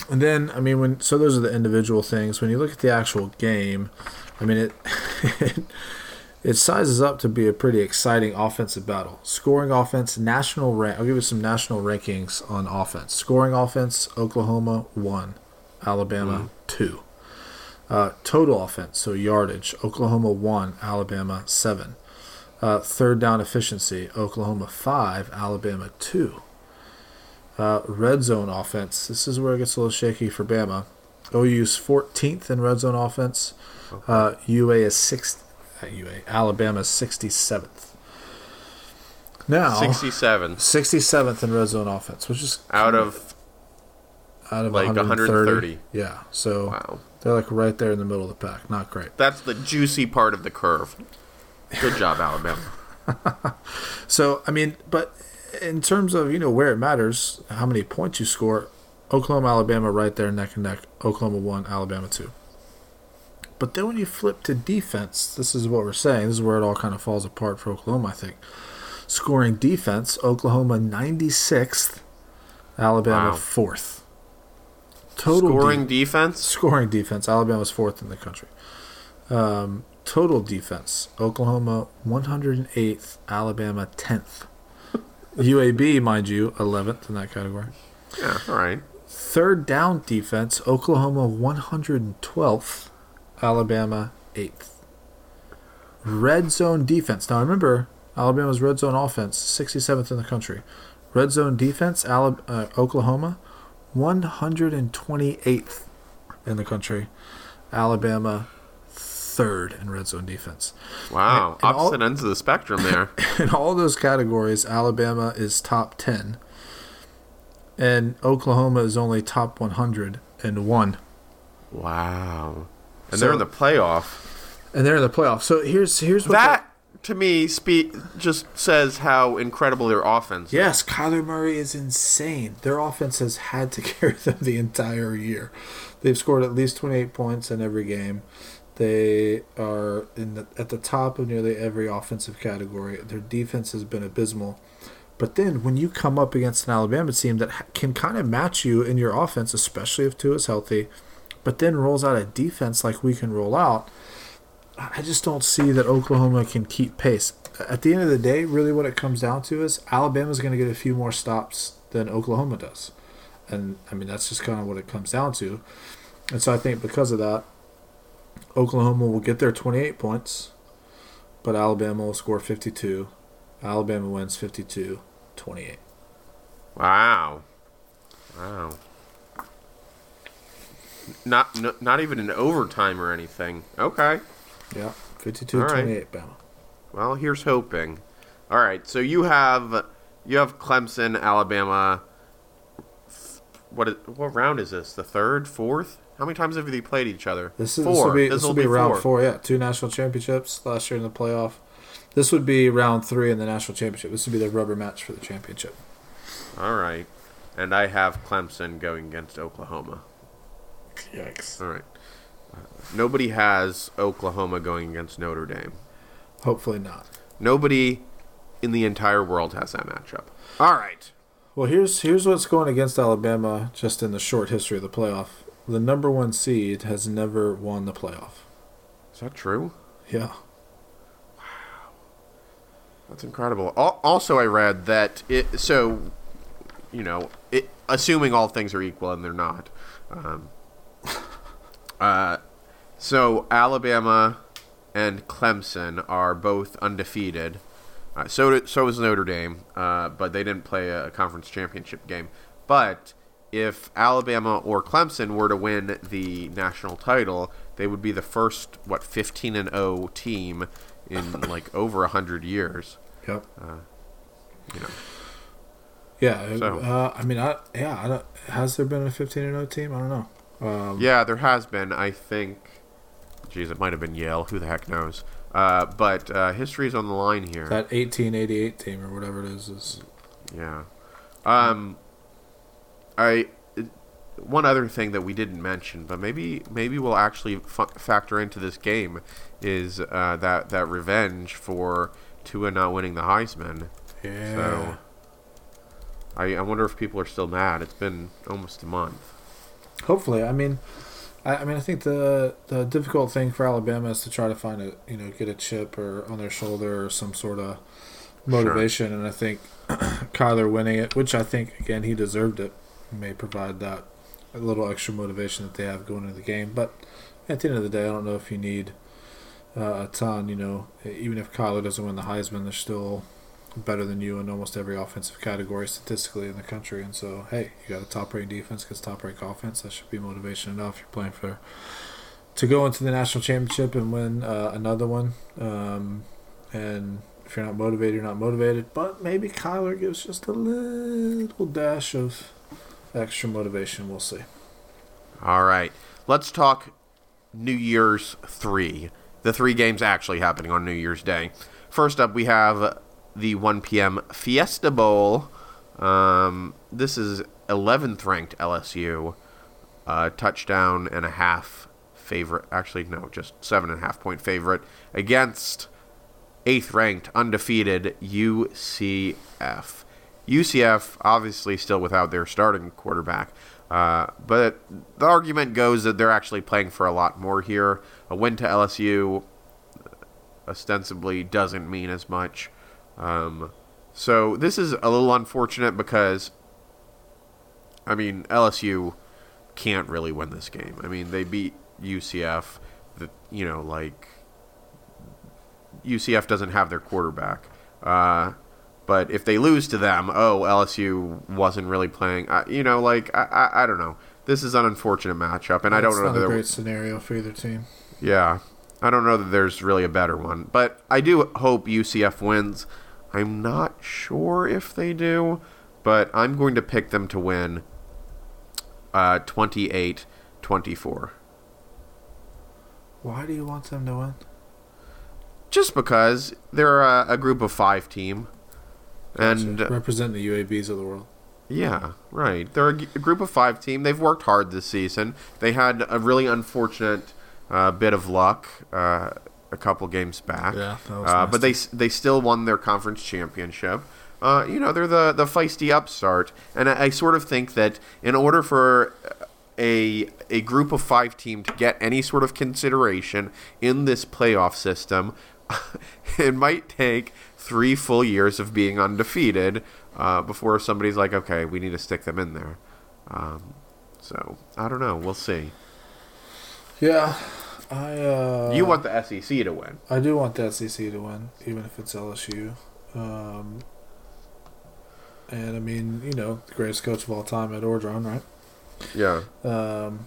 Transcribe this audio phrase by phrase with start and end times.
[0.09, 2.41] and then, I mean, when so those are the individual things.
[2.41, 3.91] When you look at the actual game,
[4.41, 4.73] I mean it.
[6.43, 9.21] it sizes up to be a pretty exciting offensive battle.
[9.23, 10.99] Scoring offense, national rank.
[10.99, 13.15] I'll give you some national rankings on offense.
[13.15, 15.35] Scoring offense, Oklahoma one,
[15.85, 17.03] Alabama two.
[17.91, 21.97] Uh, total offense, so yardage, Oklahoma one, Alabama seven.
[22.63, 26.43] Uh, third down efficiency, Oklahoma five, Alabama two.
[27.61, 29.07] Uh, red zone offense.
[29.09, 30.87] This is where it gets a little shaky for Bama.
[31.35, 33.53] OU's 14th in red zone offense.
[34.09, 35.45] Uh, UA is sixth.
[35.83, 37.95] At UA, Alabama is 67th.
[39.49, 43.35] Now, 67 67th in red zone offense, which is out of.
[44.51, 45.29] out of like 130.
[45.33, 45.79] 130.
[45.93, 46.99] Yeah, so Wow.
[47.21, 48.69] they're like right there in the middle of the pack.
[48.71, 49.17] Not great.
[49.17, 50.97] That's the juicy part of the curve.
[51.81, 52.73] Good job, Alabama.
[54.07, 55.15] So I mean, but
[55.61, 58.69] in terms of you know where it matters, how many points you score,
[59.13, 60.81] Oklahoma, Alabama, right there neck and neck.
[61.05, 62.31] Oklahoma one, Alabama two.
[63.59, 66.29] But then when you flip to defense, this is what we're saying.
[66.29, 68.37] This is where it all kind of falls apart for Oklahoma, I think.
[69.07, 71.99] Scoring defense, Oklahoma 96th,
[72.79, 73.37] Alabama Wow.
[73.37, 74.01] 4th.
[75.17, 76.41] Total Scoring de- defense?
[76.41, 78.49] scoring defense, Alabama's 4th in the country.
[79.29, 84.47] Um, total defense, Oklahoma 108th, Alabama 10th.
[85.37, 87.67] UAB, mind you, 11th in that category.
[88.19, 88.81] Yeah, all right.
[89.07, 92.89] Third down defense, Oklahoma 112th,
[93.43, 94.69] Alabama 8th.
[96.05, 97.29] Red zone defense.
[97.29, 100.63] Now remember, Alabama's red zone offense, 67th in the country.
[101.15, 103.39] Red zone defense, Alab- uh, Oklahoma
[103.97, 105.83] 128th
[106.47, 107.09] in the country.
[107.73, 108.49] Alabama
[109.35, 110.73] third in red zone defense.
[111.11, 111.53] Wow.
[111.55, 113.11] And- and all- Opposite ends of the spectrum there.
[113.39, 116.37] In all those categories, Alabama is top 10.
[117.79, 120.97] And Oklahoma is only top 101.
[121.73, 122.67] wow.
[123.11, 124.27] And So- they're in the playoff.
[124.75, 125.43] And they're in the playoff.
[125.43, 126.67] So here's here's what That
[127.03, 130.49] to me speak just says how incredible their offense.
[130.51, 130.53] is.
[130.53, 132.55] Yes, Kyler Murray is insane.
[132.63, 135.51] Their offense has had to carry them the entire year.
[136.03, 138.23] They've scored at least 28 points in every game.
[138.81, 142.97] They are in the, at the top of nearly every offensive category.
[142.97, 144.59] Their defense has been abysmal.
[145.19, 148.65] But then when you come up against an Alabama team that can kind of match
[148.65, 150.89] you in your offense, especially if Tua is healthy,
[151.45, 153.87] but then rolls out a defense like we can roll out,
[154.79, 157.35] I just don't see that Oklahoma can keep pace.
[157.69, 160.53] At the end of the day, really what it comes down to is Alabama's going
[160.53, 162.93] to get a few more stops than Oklahoma does.
[163.47, 165.61] and I mean that's just kind of what it comes down to.
[166.33, 167.45] And so I think because of that,
[168.57, 170.51] Oklahoma will get their 28 points,
[171.43, 173.09] but Alabama will score 52.
[173.63, 175.01] Alabama wins 52
[175.37, 175.79] 28.
[176.77, 177.43] Wow.
[178.37, 178.71] Wow.
[181.25, 183.65] Not n- not even an overtime or anything.
[183.79, 184.21] Okay.
[184.77, 185.83] Yeah, 52 All right.
[185.83, 186.35] 28, Bama.
[186.93, 187.99] Well, here's hoping.
[188.51, 188.87] All right.
[188.87, 189.87] So you have
[190.27, 192.03] you have Clemson, Alabama.
[193.71, 194.93] What is, what round is this?
[194.93, 195.99] The third, fourth?
[196.21, 197.55] How many times have they played each other?
[197.57, 197.95] This, is, four.
[197.95, 199.01] this will be, this will will be round four.
[199.01, 199.23] four.
[199.23, 201.53] Yeah, two national championships last year in the playoff.
[202.15, 204.11] This would be round three in the national championship.
[204.11, 205.75] This would be the rubber match for the championship.
[206.59, 207.07] All right.
[207.57, 210.03] And I have Clemson going against Oklahoma.
[211.15, 211.59] Yikes.
[211.59, 211.85] All right.
[212.53, 212.59] Uh,
[212.95, 215.73] nobody has Oklahoma going against Notre Dame.
[216.43, 217.07] Hopefully not.
[217.39, 218.03] Nobody
[218.61, 220.27] in the entire world has that matchup.
[220.59, 221.11] All right.
[221.55, 225.40] Well, here's here's what's going against Alabama just in the short history of the playoff.
[225.71, 228.43] The number one seed has never won the playoff.
[229.15, 229.73] Is that true?
[230.11, 230.33] Yeah.
[231.39, 231.91] Wow.
[233.09, 233.69] That's incredible.
[233.77, 235.61] Also, I read that it.
[235.61, 236.11] So,
[236.91, 239.71] you know, it, assuming all things are equal, and they're not.
[240.11, 240.49] Um,
[242.01, 242.39] uh,
[242.99, 244.39] so Alabama
[244.93, 247.61] and Clemson are both undefeated.
[248.17, 252.09] Uh, so did, so is Notre Dame, uh, but they didn't play a conference championship
[252.09, 252.29] game.
[252.67, 253.15] But
[253.53, 258.79] if Alabama or Clemson were to win the national title, they would be the first
[258.85, 260.69] what 15 and 0 team
[261.09, 262.99] in like over 100 years.
[263.27, 263.45] Yep.
[264.75, 264.87] You know.
[266.21, 266.57] Yeah.
[266.59, 268.01] So- Uh, I mean, I yeah.
[268.03, 269.95] I don't, has there been a 15 and 0 team?
[269.95, 270.29] I don't know.
[270.69, 271.93] Um, Yeah, there has been.
[271.93, 272.59] I think.
[273.49, 274.45] Geez, it might have been Yale.
[274.45, 275.25] Who the heck knows?
[275.53, 277.65] Uh, but uh, history's on the line here.
[277.69, 280.01] That 1888 team or whatever it is is
[280.57, 280.85] Yeah.
[281.45, 281.97] Um,
[283.17, 283.47] I
[284.37, 288.59] one other thing that we didn't mention, but maybe maybe we'll actually f- factor into
[288.59, 289.21] this game
[289.61, 292.11] is uh, that that revenge for
[292.45, 293.89] Tua not winning the Heisman.
[294.23, 294.55] yeah.
[294.55, 294.99] So
[296.37, 297.83] I, I wonder if people are still mad.
[297.83, 299.35] It's been almost a month.
[300.05, 300.79] Hopefully, I mean,
[301.45, 304.55] I, I mean, I think the the difficult thing for Alabama is to try to
[304.55, 307.79] find a you know get a chip or on their shoulder or some sort of
[308.47, 312.73] motivation, and I think Kyler winning it, which I think again he deserved it,
[313.13, 314.05] may provide that
[314.55, 316.73] a little extra motivation that they have going into the game.
[316.75, 316.95] But
[317.49, 318.93] at the end of the day, I don't know if you need
[319.77, 320.49] uh, a ton.
[320.49, 323.23] You know, even if Kyler doesn't win the Heisman, they're still
[323.77, 327.03] better than you in almost every offensive category statistically in the country.
[327.03, 329.83] And so, hey, you got a top ranked defense against top ranked offense.
[329.83, 330.99] That should be motivation enough.
[330.99, 331.59] You're playing for
[332.57, 335.35] to go into the national championship and win uh, another one.
[335.59, 336.25] Um,
[336.73, 338.93] and if you're not motivated, you're not motivated.
[338.93, 342.53] But maybe Kyler gives just a little dash of
[343.15, 344.09] extra motivation.
[344.09, 344.41] We'll see.
[345.43, 345.93] All right.
[346.27, 346.93] Let's talk
[347.53, 349.11] New Year's 3.
[349.43, 351.51] The three games actually happening on New Year's Day.
[351.89, 352.99] First up, we have
[353.35, 354.21] the 1 p.m.
[354.33, 355.49] Fiesta Bowl.
[355.99, 359.35] Um, this is 11th ranked LSU.
[360.07, 362.65] Uh, touchdown and a half favorite.
[362.71, 364.83] Actually, no, just seven and a half point favorite
[365.15, 365.89] against
[366.67, 370.00] eighth ranked undefeated UCF.
[370.51, 373.53] UCF obviously still without their starting quarterback,
[373.91, 374.81] uh, but
[375.19, 378.01] the argument goes that they're actually playing for a lot more here.
[378.29, 379.45] A win to LSU
[380.67, 382.71] ostensibly doesn't mean as much.
[383.17, 383.71] Um,
[384.13, 386.51] so this is a little unfortunate because,
[388.07, 389.15] I mean, LSU
[389.75, 390.97] can't really win this game.
[391.03, 392.79] I mean, they beat UCF.
[393.17, 394.29] The you know like
[396.05, 397.67] UCF doesn't have their quarterback.
[398.03, 398.53] Uh,
[399.11, 402.49] but if they lose to them, oh, LSU wasn't really playing.
[402.49, 404.17] Uh, you know, like I, I, I don't know.
[404.45, 407.51] This is an unfortunate matchup, and I don't know not a great scenario for either
[407.51, 407.87] team.
[408.21, 408.61] yeah,
[409.03, 412.87] I don't know that there's really a better one, but I do hope UCF wins.
[413.33, 415.61] I'm not sure if they do,
[416.05, 417.83] but I'm going to pick them to win
[419.13, 421.31] uh, 28-24.
[423.23, 424.35] Why do you want them to win?
[425.69, 428.47] Just because they're a, a group of five team,
[429.37, 429.93] and Gotcha.
[429.93, 431.27] represent the UABs of the world.
[431.69, 432.73] Yeah, right.
[432.73, 434.03] They're a group of five team.
[434.03, 435.37] They've worked hard this season.
[435.61, 437.33] They had a really unfortunate
[437.71, 439.31] uh, bit of luck uh,
[439.71, 440.75] a couple games back.
[440.75, 444.03] Yeah, that was uh, but they they still won their conference championship.
[444.43, 448.01] Uh, you know, they're the the feisty upstart, and I, I sort of think that
[448.23, 449.15] in order for
[449.79, 454.75] a a group of five team to get any sort of consideration in this playoff
[454.75, 455.35] system,
[456.39, 459.83] it might take three full years of being undefeated
[460.17, 462.79] uh, before somebody's like, okay, we need to stick them in there.
[463.29, 463.75] Um,
[464.21, 465.17] so I don't know.
[465.17, 465.71] We'll see.
[467.01, 467.37] Yeah,
[467.91, 468.19] I.
[468.19, 469.99] Uh, you want the SEC to win?
[470.09, 472.75] I do want the SEC to win, even if it's LSU.
[473.15, 473.81] Um,
[475.51, 478.43] and I mean, you know, the greatest coach of all time Ed Orgeron, right?
[479.15, 479.43] Yeah.
[479.65, 480.27] Um,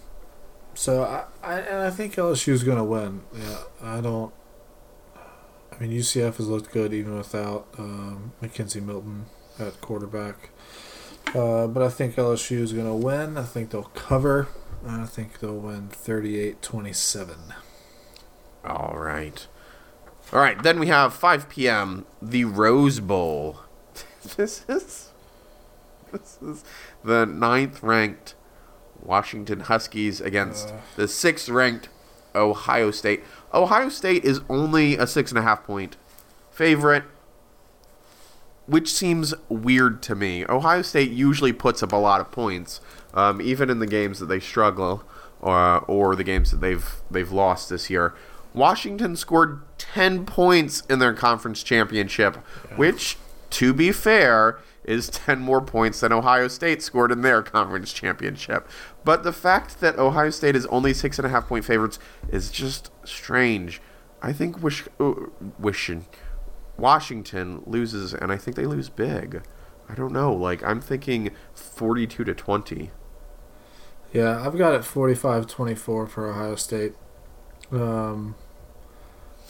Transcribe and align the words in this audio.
so 0.74 1.02
I, 1.02 1.24
I 1.42 1.60
and 1.60 1.82
I 1.82 1.90
think 1.90 2.14
LSU 2.14 2.52
is 2.52 2.62
going 2.64 2.78
to 2.78 2.84
win. 2.84 3.22
Yeah, 3.36 3.58
I 3.82 4.00
don't. 4.00 4.32
I 5.78 5.82
mean, 5.82 5.92
UCF 5.98 6.36
has 6.36 6.46
looked 6.48 6.72
good 6.72 6.92
even 6.92 7.16
without 7.16 7.66
um, 7.78 8.32
McKenzie 8.42 8.82
Milton 8.84 9.26
at 9.58 9.80
quarterback. 9.80 10.50
Uh, 11.34 11.66
but 11.66 11.82
I 11.82 11.88
think 11.88 12.14
LSU 12.16 12.58
is 12.60 12.72
going 12.72 12.86
to 12.86 12.94
win. 12.94 13.36
I 13.36 13.42
think 13.42 13.70
they'll 13.70 13.84
cover. 13.94 14.48
I 14.86 15.06
think 15.06 15.40
they'll 15.40 15.56
win 15.58 15.88
38 15.88 16.60
27. 16.62 17.36
All 18.64 18.94
right. 18.96 19.46
All 20.32 20.40
right. 20.40 20.62
Then 20.62 20.78
we 20.78 20.86
have 20.88 21.14
5 21.14 21.48
p.m. 21.48 22.06
the 22.22 22.44
Rose 22.44 23.00
Bowl. 23.00 23.60
this 24.36 24.64
is 24.68 25.10
this 26.12 26.38
is 26.42 26.64
the 27.02 27.26
ninth 27.26 27.82
ranked 27.82 28.34
Washington 29.02 29.60
Huskies 29.60 30.20
against 30.20 30.68
Uh. 30.68 30.80
the 30.96 31.08
sixth 31.08 31.48
ranked 31.48 31.88
Ohio 32.34 32.90
State. 32.90 33.22
Ohio 33.54 33.88
State 33.88 34.24
is 34.24 34.40
only 34.48 34.96
a 34.96 35.06
six 35.06 35.30
and 35.30 35.38
a 35.38 35.42
half 35.42 35.64
point 35.64 35.96
favorite, 36.50 37.04
which 38.66 38.92
seems 38.92 39.32
weird 39.48 40.02
to 40.02 40.14
me. 40.14 40.44
Ohio 40.48 40.82
State 40.82 41.10
usually 41.10 41.52
puts 41.52 41.82
up 41.82 41.92
a 41.92 41.96
lot 41.96 42.20
of 42.20 42.30
points, 42.32 42.80
um, 43.14 43.40
even 43.40 43.70
in 43.70 43.78
the 43.78 43.86
games 43.86 44.18
that 44.18 44.26
they 44.26 44.40
struggle 44.40 45.04
or 45.40 45.78
or 45.80 46.16
the 46.16 46.24
games 46.24 46.50
that 46.50 46.60
they've 46.60 46.96
they've 47.10 47.32
lost 47.32 47.68
this 47.68 47.88
year. 47.88 48.14
Washington 48.52 49.16
scored 49.16 49.60
ten 49.78 50.24
points 50.26 50.82
in 50.88 50.98
their 50.98 51.12
conference 51.12 51.62
championship, 51.62 52.36
which, 52.76 53.16
to 53.50 53.72
be 53.72 53.90
fair, 53.92 54.58
is 54.84 55.08
10 55.08 55.40
more 55.40 55.60
points 55.60 56.00
than 56.00 56.12
Ohio 56.12 56.48
State 56.48 56.82
scored 56.82 57.10
in 57.10 57.22
their 57.22 57.42
conference 57.42 57.92
championship. 57.92 58.68
But 59.04 59.22
the 59.22 59.32
fact 59.32 59.80
that 59.80 59.98
Ohio 59.98 60.30
State 60.30 60.56
is 60.56 60.66
only 60.66 60.94
six 60.94 61.18
and 61.18 61.26
a 61.26 61.30
half 61.30 61.48
point 61.48 61.64
favorites 61.64 61.98
is 62.28 62.50
just 62.50 62.90
strange. 63.04 63.80
I 64.22 64.32
think 64.32 64.62
Wish, 64.62 64.84
uh, 65.00 65.14
Wishin, 65.60 66.04
Washington 66.76 67.62
loses, 67.66 68.14
and 68.14 68.32
I 68.32 68.36
think 68.36 68.56
they 68.56 68.66
lose 68.66 68.88
big. 68.88 69.42
I 69.88 69.94
don't 69.94 70.12
know. 70.12 70.32
Like, 70.32 70.62
I'm 70.62 70.80
thinking 70.80 71.30
42 71.54 72.24
to 72.24 72.34
20. 72.34 72.90
Yeah, 74.12 74.46
I've 74.46 74.56
got 74.56 74.74
it 74.74 74.84
45 74.84 75.46
24 75.46 76.06
for 76.06 76.30
Ohio 76.30 76.54
State. 76.54 76.94
Um, 77.72 78.36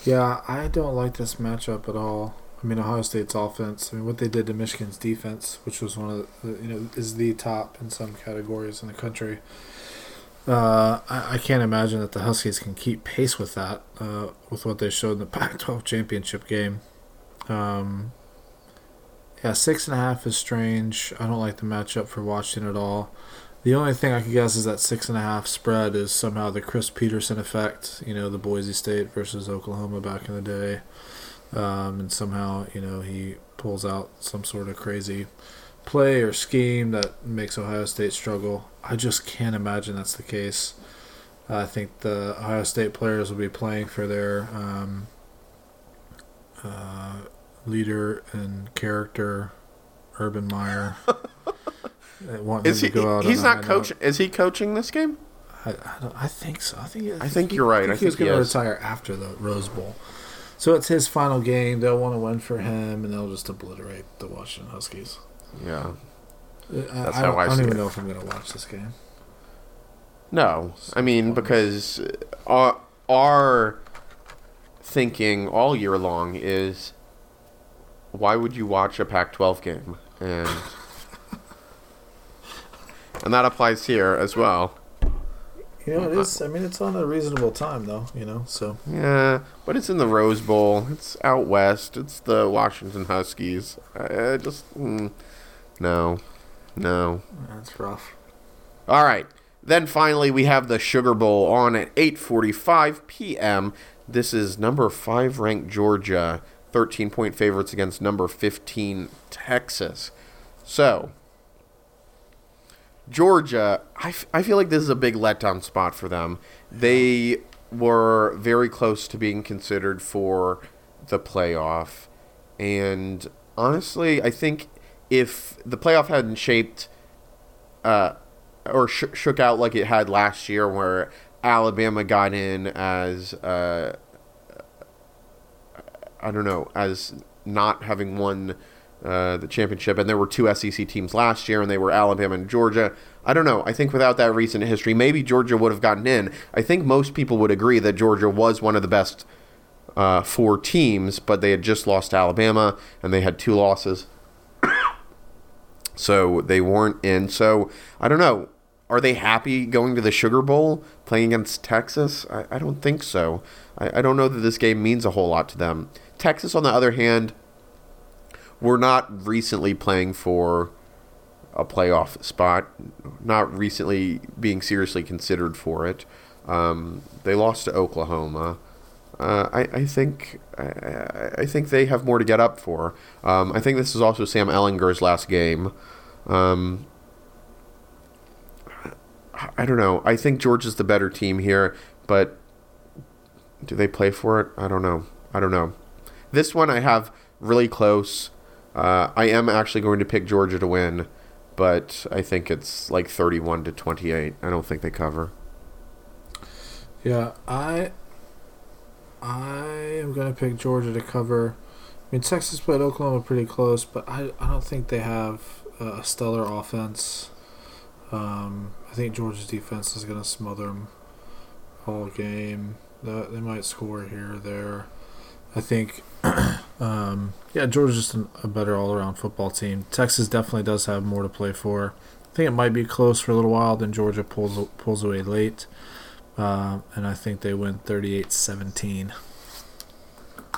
yeah, 0.05 0.41
I 0.49 0.69
don't 0.69 0.95
like 0.95 1.17
this 1.17 1.37
matchup 1.37 1.89
at 1.89 1.97
all. 1.97 2.35
I 2.65 2.67
mean, 2.67 2.79
Ohio 2.79 3.03
State's 3.03 3.35
offense. 3.35 3.93
I 3.93 3.97
mean, 3.97 4.07
what 4.07 4.17
they 4.17 4.29
did 4.29 4.47
to 4.47 4.55
Michigan's 4.55 4.97
defense, 4.97 5.59
which 5.65 5.83
was 5.83 5.99
one 5.99 6.11
of 6.11 6.29
the, 6.43 6.63
you 6.63 6.69
know, 6.69 6.89
is 6.97 7.17
the 7.17 7.35
top 7.35 7.77
in 7.79 7.91
some 7.91 8.15
categories 8.15 8.81
in 8.81 8.89
the 8.89 8.95
country. 8.95 9.41
Uh, 10.49 11.01
I, 11.11 11.35
I 11.35 11.39
can't 11.39 11.63
imagine 11.63 12.01
that 12.01 12.13
the 12.13 12.23
Huskies 12.23 12.59
can 12.59 12.75
keep 12.75 13.05
pace 13.05 13.39
with 13.39 13.55
that, 13.55 13.83
uh, 14.01 14.29
with 14.49 14.65
what 14.65 14.79
they 14.79 14.89
showed 14.89 15.13
in 15.13 15.19
the 15.19 15.27
Pac-12 15.39 15.85
championship 15.85 16.49
game. 16.49 16.81
Um, 17.51 18.13
yeah, 19.43 19.53
six 19.53 19.87
and 19.87 19.95
a 19.95 19.99
half 19.99 20.27
is 20.27 20.37
strange. 20.39 21.13
I 21.21 21.27
don't 21.27 21.41
like 21.41 21.59
the 21.59 21.67
matchup 21.67 22.09
for 22.09 22.23
Washington 22.23 22.71
at 22.71 22.77
all. 22.77 23.11
The 23.63 23.75
only 23.75 23.93
thing 23.93 24.13
I 24.13 24.23
could 24.23 24.33
guess 24.33 24.57
is 24.57 24.65
that 24.65 24.81
six 24.81 25.11
and 25.11 25.19
a 25.19 25.23
half 25.23 25.47
spread 25.47 25.95
is 25.95 26.13
somehow 26.13 26.51
the 26.51 26.63
Chris 26.63 26.89
Petersen 26.89 27.39
effect. 27.39 28.03
You 28.07 28.15
know, 28.15 28.31
the 28.31 28.39
Boise 28.39 28.73
State 28.73 29.13
versus 29.13 29.49
Oklahoma 29.49 30.01
back 30.01 30.29
in 30.29 30.35
the 30.35 30.43
day, 30.43 30.81
um, 31.55 32.01
and 32.01 32.13
somehow 32.13 32.67
you 32.75 32.81
know 32.81 33.01
he 33.01 33.37
pulls 33.57 33.85
out 33.85 34.11
some 34.21 34.45
sort 34.45 34.69
of 34.69 34.77
crazy 34.77 35.27
play 35.85 36.23
or 36.23 36.33
scheme 36.33 36.91
that 36.93 37.25
makes 37.25 37.59
Ohio 37.59 37.85
State 37.85 38.13
struggle. 38.13 38.71
I 38.83 38.97
just 38.97 39.27
can't 39.27 39.55
imagine 39.55 39.97
that's 39.97 40.15
the 40.15 40.23
case. 40.23 40.75
I 41.49 41.67
think 41.67 42.01
the 42.01 42.37
Ohio 42.39 42.63
State 42.65 42.95
players 42.95 43.31
will 43.31 43.39
be 43.39 43.49
playing 43.49 43.87
for 43.87 44.07
their 44.07 44.49
um, 44.55 45.09
uh, 46.63 47.17
leader 47.67 48.23
and 48.33 48.75
character, 48.75 49.53
Urban 50.19 50.49
Meyer. 50.49 50.97
Is 52.65 52.81
he? 52.81 52.89
to 52.89 52.95
go 52.95 53.19
out 53.19 53.25
He's 53.25 53.43
not 53.43 53.63
coaching. 53.63 53.99
Is 54.01 54.17
he 54.17 54.29
coaching 54.29 54.75
this 54.75 54.91
game? 54.91 55.19
I, 55.67 55.71
I, 55.71 55.97
don't, 56.01 56.15
I 56.17 56.27
think 56.27 56.63
so. 56.63 56.79
I 56.81 56.87
think. 56.87 57.23
I 57.23 57.29
think 57.29 57.53
you're 57.53 57.67
right. 57.67 57.83
I 57.91 57.97
he 57.97 58.07
was 58.07 58.17
think 58.17 58.19
he 58.19 58.25
going 58.25 58.33
to 58.39 58.45
retire 58.45 58.79
after 58.83 59.15
the 59.15 59.29
Rose 59.39 59.69
Bowl, 59.69 59.95
so 60.65 60.73
it's 60.73 60.89
his 60.89 61.07
final 61.07 61.43
game. 61.43 61.81
They'll 61.81 61.99
want 61.99 62.15
to 62.15 62.19
win 62.19 62.39
for 62.39 62.57
him, 62.57 63.05
and 63.05 63.13
they'll 63.13 63.29
just 63.29 63.51
obliterate 63.51 64.07
the 64.19 64.27
Washington 64.27 64.73
Huskies. 64.73 65.19
Yeah. 65.63 65.93
Uh, 66.73 66.79
I, 66.79 66.81
That's 66.81 67.17
I, 67.19 67.21
how 67.21 67.27
don't, 67.27 67.39
I 67.39 67.43
I 67.43 67.47
don't 67.49 67.61
even 67.61 67.73
it. 67.73 67.77
know 67.77 67.87
if 67.87 67.99
I'm 67.99 68.09
going 68.09 68.19
to 68.19 68.25
watch 68.25 68.51
this 68.51 68.65
game. 68.65 68.95
No, 70.33 70.73
I 70.95 71.03
mean 71.03 71.35
because 71.35 72.01
uh, 72.01 72.17
our, 72.47 72.81
our 73.11 73.79
thinking 74.81 75.49
all 75.49 75.77
year 75.77 75.99
long 75.99 76.35
is 76.35 76.95
why 78.13 78.35
would 78.35 78.57
you 78.57 78.65
watch 78.65 78.99
a 78.99 79.05
Pac-12 79.05 79.61
game 79.61 79.99
and 80.19 80.49
and 83.23 83.35
that 83.35 83.45
applies 83.45 83.85
here 83.85 84.15
as 84.15 84.35
well. 84.35 84.79
You 85.87 85.95
know, 85.95 86.11
it 86.11 86.19
is. 86.19 86.41
I 86.41 86.49
mean, 86.49 86.65
it's 86.65 86.81
on 86.81 86.97
a 86.97 87.05
reasonable 87.05 87.51
time, 87.51 87.85
though. 87.85 88.07
You 88.15 88.25
know, 88.25 88.45
so 88.47 88.79
Yeah, 88.91 89.41
but 89.67 89.77
it's 89.77 89.91
in 89.91 89.99
the 89.99 90.07
Rose 90.07 90.41
Bowl. 90.41 90.87
It's 90.91 91.17
out 91.23 91.47
west. 91.47 91.97
It's 91.97 92.21
the 92.21 92.49
Washington 92.49 93.05
Huskies. 93.05 93.79
I, 93.95 94.33
I 94.33 94.37
just 94.39 94.73
mm, 94.75 95.13
no, 95.79 96.19
no. 96.77 97.23
that's 97.49 97.79
rough. 97.79 98.15
All 98.89 99.05
right. 99.05 99.27
Then 99.63 99.87
finally, 99.87 100.31
we 100.31 100.45
have 100.45 100.69
the 100.69 100.79
Sugar 100.79 101.15
Bowl 101.15 101.51
on 101.51 101.75
at 101.75 101.95
8:45 101.97 103.07
p.m. 103.07 103.73
This 104.07 104.35
is 104.35 104.59
number 104.59 104.89
five 104.91 105.39
ranked 105.39 105.71
Georgia, 105.71 106.43
13 106.73 107.11
point 107.11 107.35
favorites 107.35 107.73
against 107.73 108.03
number 108.03 108.29
15 108.29 109.09
Texas. 109.31 110.11
So, 110.65 111.13
Georgia, 113.09 113.83
I, 113.97 114.09
f- 114.09 114.27
I 114.33 114.43
feel 114.43 114.57
like 114.57 114.71
this 114.71 114.83
is 114.83 114.89
a 114.89 114.95
big 114.95 115.15
letdown 115.15 115.63
spot 115.63 115.95
for 115.95 116.09
them. 116.09 116.39
They 116.71 117.39
were 117.71 118.37
very 118.39 118.69
close 118.69 119.07
to 119.09 119.19
being 119.19 119.43
considered 119.43 120.01
for 120.01 120.61
the 121.09 121.19
playoff. 121.19 122.07
And 122.59 123.27
honestly, 123.59 124.23
I 124.23 124.31
think 124.31 124.69
if 125.11 125.59
the 125.67 125.77
playoff 125.77 126.07
hadn't 126.07 126.37
shaped 126.37 126.89
uh, 127.85 128.15
or 128.65 128.89
sh- 128.89 129.05
shook 129.13 129.39
out 129.39 129.59
like 129.59 129.75
it 129.75 129.87
had 129.87 130.09
last 130.09 130.49
year, 130.49 130.69
where 130.69 131.11
Alabama 131.43 132.05
got 132.05 132.33
in 132.33 132.69
as 132.69 133.35
uh, 133.35 133.97
I 136.21 136.31
don't 136.31 136.45
know, 136.45 136.71
as 136.75 137.23
not 137.45 137.83
having 137.85 138.17
won 138.17 138.57
uh, 139.05 139.37
the 139.37 139.47
championship, 139.47 139.99
and 139.99 140.09
there 140.09 140.17
were 140.17 140.27
two 140.27 140.53
SEC 140.55 140.89
teams 140.89 141.15
last 141.15 141.49
year, 141.49 141.63
and 141.63 141.71
they 141.71 141.79
were 141.79 141.91
Alabama 141.91 142.35
and 142.35 142.49
Georgia. 142.49 142.93
I 143.25 143.35
don't 143.35 143.45
know. 143.45 143.63
I 143.67 143.73
think 143.73 143.93
without 143.93 144.17
that 144.17 144.35
recent 144.35 144.65
history, 144.65 144.95
maybe 144.95 145.23
Georgia 145.23 145.57
would 145.57 145.73
have 145.73 145.81
gotten 145.81 146.07
in. 146.07 146.33
I 146.53 146.63
think 146.63 146.85
most 146.85 147.15
people 147.15 147.39
would 147.39 147.51
agree 147.51 147.79
that 147.79 147.95
Georgia 147.95 148.29
was 148.29 148.63
one 148.63 148.77
of 148.77 148.83
the 148.83 148.89
best 148.89 149.27
uh, 149.97 150.23
four 150.23 150.59
teams, 150.59 151.19
but 151.19 151.41
they 151.41 151.51
had 151.51 151.63
just 151.63 151.87
lost 151.87 152.15
Alabama, 152.15 152.79
and 153.03 153.13
they 153.13 153.21
had 153.21 153.39
two 153.39 153.55
losses 153.55 154.07
so 155.95 156.41
they 156.41 156.61
weren't 156.61 157.03
in. 157.05 157.29
So 157.29 157.71
I 158.01 158.09
don't 158.09 158.19
know. 158.19 158.49
Are 158.91 159.01
they 159.01 159.15
happy 159.15 159.65
going 159.65 159.95
to 159.95 160.01
the 160.01 160.11
Sugar 160.11 160.43
Bowl 160.43 160.85
playing 161.07 161.33
against 161.33 161.65
Texas? 161.65 162.27
I, 162.31 162.45
I 162.51 162.59
don't 162.59 162.83
think 162.83 163.03
so. 163.03 163.43
I, 163.79 163.99
I 163.99 164.03
don't 164.03 164.17
know 164.17 164.29
that 164.29 164.41
this 164.41 164.59
game 164.59 164.83
means 164.83 165.07
a 165.07 165.13
whole 165.13 165.29
lot 165.29 165.49
to 165.51 165.59
them. 165.59 165.91
Texas, 166.19 166.55
on 166.55 166.63
the 166.63 166.69
other 166.71 166.93
hand, 166.93 167.33
were 168.65 168.79
not 168.79 169.27
recently 169.27 169.75
playing 169.75 170.15
for 170.15 170.71
a 171.55 171.65
playoff 171.65 172.23
spot, 172.25 172.69
not 173.25 173.53
recently 173.57 174.21
being 174.41 174.61
seriously 174.63 175.03
considered 175.03 175.57
for 175.57 175.87
it. 175.87 176.05
Um, 176.47 177.03
they 177.23 177.35
lost 177.35 177.67
to 177.67 177.73
Oklahoma. 177.73 178.59
Uh, 179.21 179.49
I, 179.53 179.61
I 179.73 179.85
think 179.85 180.41
I, 180.59 181.31
I- 181.43 181.47
think 181.47 181.69
they 181.69 181.87
have 181.87 182.05
more 182.05 182.19
to 182.19 182.25
get 182.25 182.41
up 182.41 182.59
for. 182.59 182.95
Um, 183.23 183.53
I 183.53 183.61
think 183.61 183.79
this 183.79 183.95
is 183.95 184.01
also 184.01 184.25
Sam 184.25 184.49
Ehlinger's 184.49 185.01
last 185.01 185.29
game. 185.29 185.73
Um, 186.27 186.87
I 189.57 189.67
don't 189.67 189.77
know. 189.77 190.01
I 190.05 190.17
think 190.17 190.41
George 190.41 190.65
is 190.67 190.77
the 190.77 190.85
better 190.85 191.11
team 191.11 191.39
here, 191.39 191.77
but 192.07 192.37
do 193.65 193.75
they 193.75 193.89
play 193.89 194.11
for 194.11 194.41
it? 194.41 194.49
I 194.57 194.69
don't 194.69 194.83
know. 194.83 195.07
I 195.33 195.41
don't 195.41 195.51
know. 195.51 195.73
This 196.33 196.55
one 196.55 196.71
I 196.71 196.81
have 196.81 197.13
really 197.41 197.69
close. 197.69 198.31
Uh, 198.75 199.11
I 199.15 199.29
am 199.29 199.49
actually 199.49 199.81
going 199.81 199.99
to 200.01 200.05
pick 200.05 200.27
Georgia 200.27 200.59
to 200.59 200.67
win, 200.67 201.07
but 201.57 202.07
I 202.11 202.23
think 202.23 202.51
it's 202.51 202.91
like 202.91 203.09
31 203.09 203.65
to 203.65 203.73
28. 203.73 204.35
I 204.43 204.51
don't 204.51 204.67
think 204.67 204.83
they 204.83 204.91
cover. 204.91 205.33
Yeah, 207.05 207.33
I 207.47 207.93
I 209.21 209.67
am 210.01 210.13
gonna 210.15 210.33
pick 210.33 210.57
Georgia 210.57 210.93
to 210.93 211.01
cover. 211.01 211.55
I 211.59 212.17
mean, 212.17 212.23
Texas 212.23 212.61
played 212.61 212.81
Oklahoma 212.81 213.23
pretty 213.23 213.45
close, 213.45 213.85
but 213.85 214.09
I, 214.09 214.31
I 214.41 214.49
don't 214.49 214.65
think 214.65 214.89
they 214.89 215.01
have 215.01 215.43
a 215.81 216.03
stellar 216.03 216.45
offense. 216.45 217.31
Um, 218.11 218.75
I 218.91 218.95
think 218.95 219.15
Georgia's 219.15 219.47
defense 219.47 219.97
is 219.97 220.05
gonna 220.05 220.25
smother 220.25 220.67
them 220.67 220.89
all 221.87 222.07
game. 222.07 222.77
They 223.03 223.41
might 223.41 223.65
score 223.67 224.05
here 224.05 224.35
or 224.35 224.39
there. 224.39 224.87
I 225.55 225.61
think, 225.61 226.03
um, 226.81 227.35
yeah, 227.53 227.67
Georgia's 227.67 227.97
just 227.97 228.15
an, 228.15 228.29
a 228.43 228.49
better 228.49 228.77
all-around 228.77 229.15
football 229.15 229.51
team. 229.51 229.87
Texas 229.91 230.29
definitely 230.29 230.63
does 230.63 230.87
have 230.87 231.05
more 231.05 231.23
to 231.23 231.29
play 231.29 231.53
for. 231.53 231.95
I 232.25 232.35
think 232.35 232.49
it 232.49 232.53
might 232.53 232.73
be 232.73 232.85
close 232.85 233.21
for 233.21 233.33
a 233.33 233.35
little 233.35 233.53
while, 233.53 233.77
then 233.77 233.93
Georgia 233.93 234.25
pulls 234.25 234.69
pulls 234.79 235.05
away 235.05 235.23
late. 235.23 235.67
Uh, 236.37 236.81
and 236.95 237.07
I 237.07 237.15
think 237.15 237.43
they 237.43 237.55
win 237.55 237.79
38 237.79 238.33
17. 238.33 239.13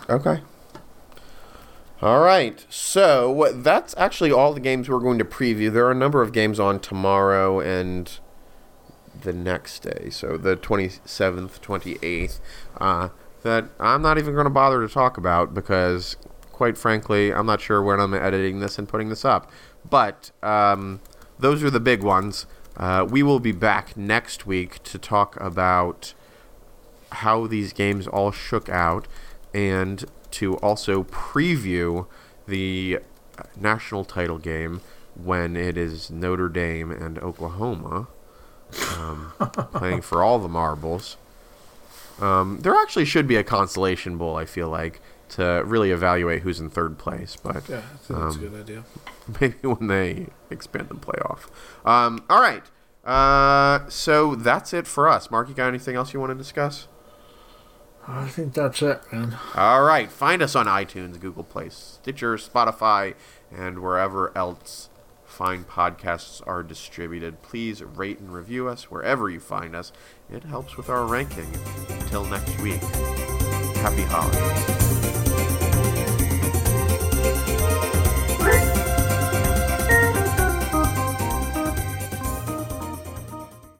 Okay. 0.08 0.40
All 2.00 2.20
right. 2.20 2.64
So 2.70 3.52
that's 3.54 3.94
actually 3.98 4.32
all 4.32 4.54
the 4.54 4.60
games 4.60 4.88
we're 4.88 5.00
going 5.00 5.18
to 5.18 5.24
preview. 5.24 5.72
There 5.72 5.86
are 5.86 5.92
a 5.92 5.96
number 5.96 6.22
of 6.22 6.32
games 6.32 6.58
on 6.60 6.80
tomorrow 6.80 7.60
and 7.60 8.18
the 9.20 9.32
next 9.32 9.80
day. 9.80 10.08
So 10.10 10.36
the 10.36 10.56
27th, 10.56 11.60
28th. 11.60 12.40
Uh, 12.78 13.08
that 13.46 13.68
I'm 13.78 14.02
not 14.02 14.18
even 14.18 14.34
going 14.34 14.44
to 14.44 14.50
bother 14.50 14.86
to 14.86 14.92
talk 14.92 15.16
about 15.16 15.54
because, 15.54 16.16
quite 16.50 16.76
frankly, 16.76 17.32
I'm 17.32 17.46
not 17.46 17.60
sure 17.60 17.80
when 17.80 18.00
I'm 18.00 18.12
editing 18.12 18.58
this 18.60 18.78
and 18.78 18.88
putting 18.88 19.08
this 19.08 19.24
up. 19.24 19.50
But 19.88 20.32
um, 20.42 21.00
those 21.38 21.62
are 21.62 21.70
the 21.70 21.80
big 21.80 22.02
ones. 22.02 22.46
Uh, 22.76 23.06
we 23.08 23.22
will 23.22 23.38
be 23.38 23.52
back 23.52 23.96
next 23.96 24.46
week 24.46 24.82
to 24.82 24.98
talk 24.98 25.40
about 25.40 26.12
how 27.12 27.46
these 27.46 27.72
games 27.72 28.08
all 28.08 28.32
shook 28.32 28.68
out 28.68 29.06
and 29.54 30.04
to 30.32 30.56
also 30.56 31.04
preview 31.04 32.06
the 32.48 32.98
national 33.58 34.04
title 34.04 34.38
game 34.38 34.80
when 35.14 35.56
it 35.56 35.78
is 35.78 36.10
Notre 36.10 36.48
Dame 36.48 36.90
and 36.90 37.18
Oklahoma 37.20 38.08
um, 38.98 39.32
playing 39.72 40.02
for 40.02 40.22
all 40.22 40.38
the 40.38 40.48
marbles. 40.48 41.16
Um, 42.20 42.58
there 42.62 42.74
actually 42.74 43.04
should 43.04 43.26
be 43.26 43.36
a 43.36 43.44
consolation 43.44 44.16
bowl. 44.16 44.36
I 44.36 44.44
feel 44.44 44.68
like 44.68 45.00
to 45.30 45.62
really 45.66 45.90
evaluate 45.90 46.42
who's 46.42 46.60
in 46.60 46.70
third 46.70 46.98
place, 46.98 47.36
but 47.36 47.68
yeah, 47.68 47.78
I 47.78 47.80
think 47.80 48.20
that's 48.20 48.36
um, 48.36 48.44
a 48.44 48.48
good 48.48 48.60
idea. 48.60 48.84
Maybe 49.40 49.56
when 49.62 49.88
they 49.88 50.28
expand 50.50 50.88
the 50.88 50.94
playoff. 50.94 51.46
Um, 51.84 52.24
all 52.30 52.40
right. 52.40 52.62
Uh, 53.04 53.88
so 53.88 54.34
that's 54.34 54.72
it 54.72 54.86
for 54.86 55.08
us. 55.08 55.30
Mark, 55.30 55.48
you 55.48 55.54
got 55.54 55.68
anything 55.68 55.96
else 55.96 56.12
you 56.12 56.20
want 56.20 56.30
to 56.30 56.38
discuss? 56.38 56.88
I 58.08 58.28
think 58.28 58.54
that's 58.54 58.82
it, 58.82 59.00
man. 59.12 59.36
All 59.54 59.82
right. 59.82 60.10
Find 60.10 60.42
us 60.42 60.54
on 60.54 60.66
iTunes, 60.66 61.18
Google 61.18 61.42
Play, 61.42 61.68
Stitcher, 61.70 62.36
Spotify, 62.36 63.14
and 63.50 63.80
wherever 63.80 64.36
else 64.36 64.90
fine 65.24 65.64
podcasts 65.64 66.40
are 66.46 66.62
distributed. 66.62 67.42
Please 67.42 67.82
rate 67.82 68.18
and 68.18 68.32
review 68.32 68.68
us 68.68 68.90
wherever 68.90 69.28
you 69.28 69.40
find 69.40 69.76
us. 69.76 69.92
It 70.30 70.42
helps 70.42 70.76
with 70.76 70.90
our 70.90 71.06
ranking. 71.06 71.48
Until 71.88 72.24
next 72.24 72.60
week, 72.60 72.82
happy 73.82 74.02
holidays. 74.02 74.85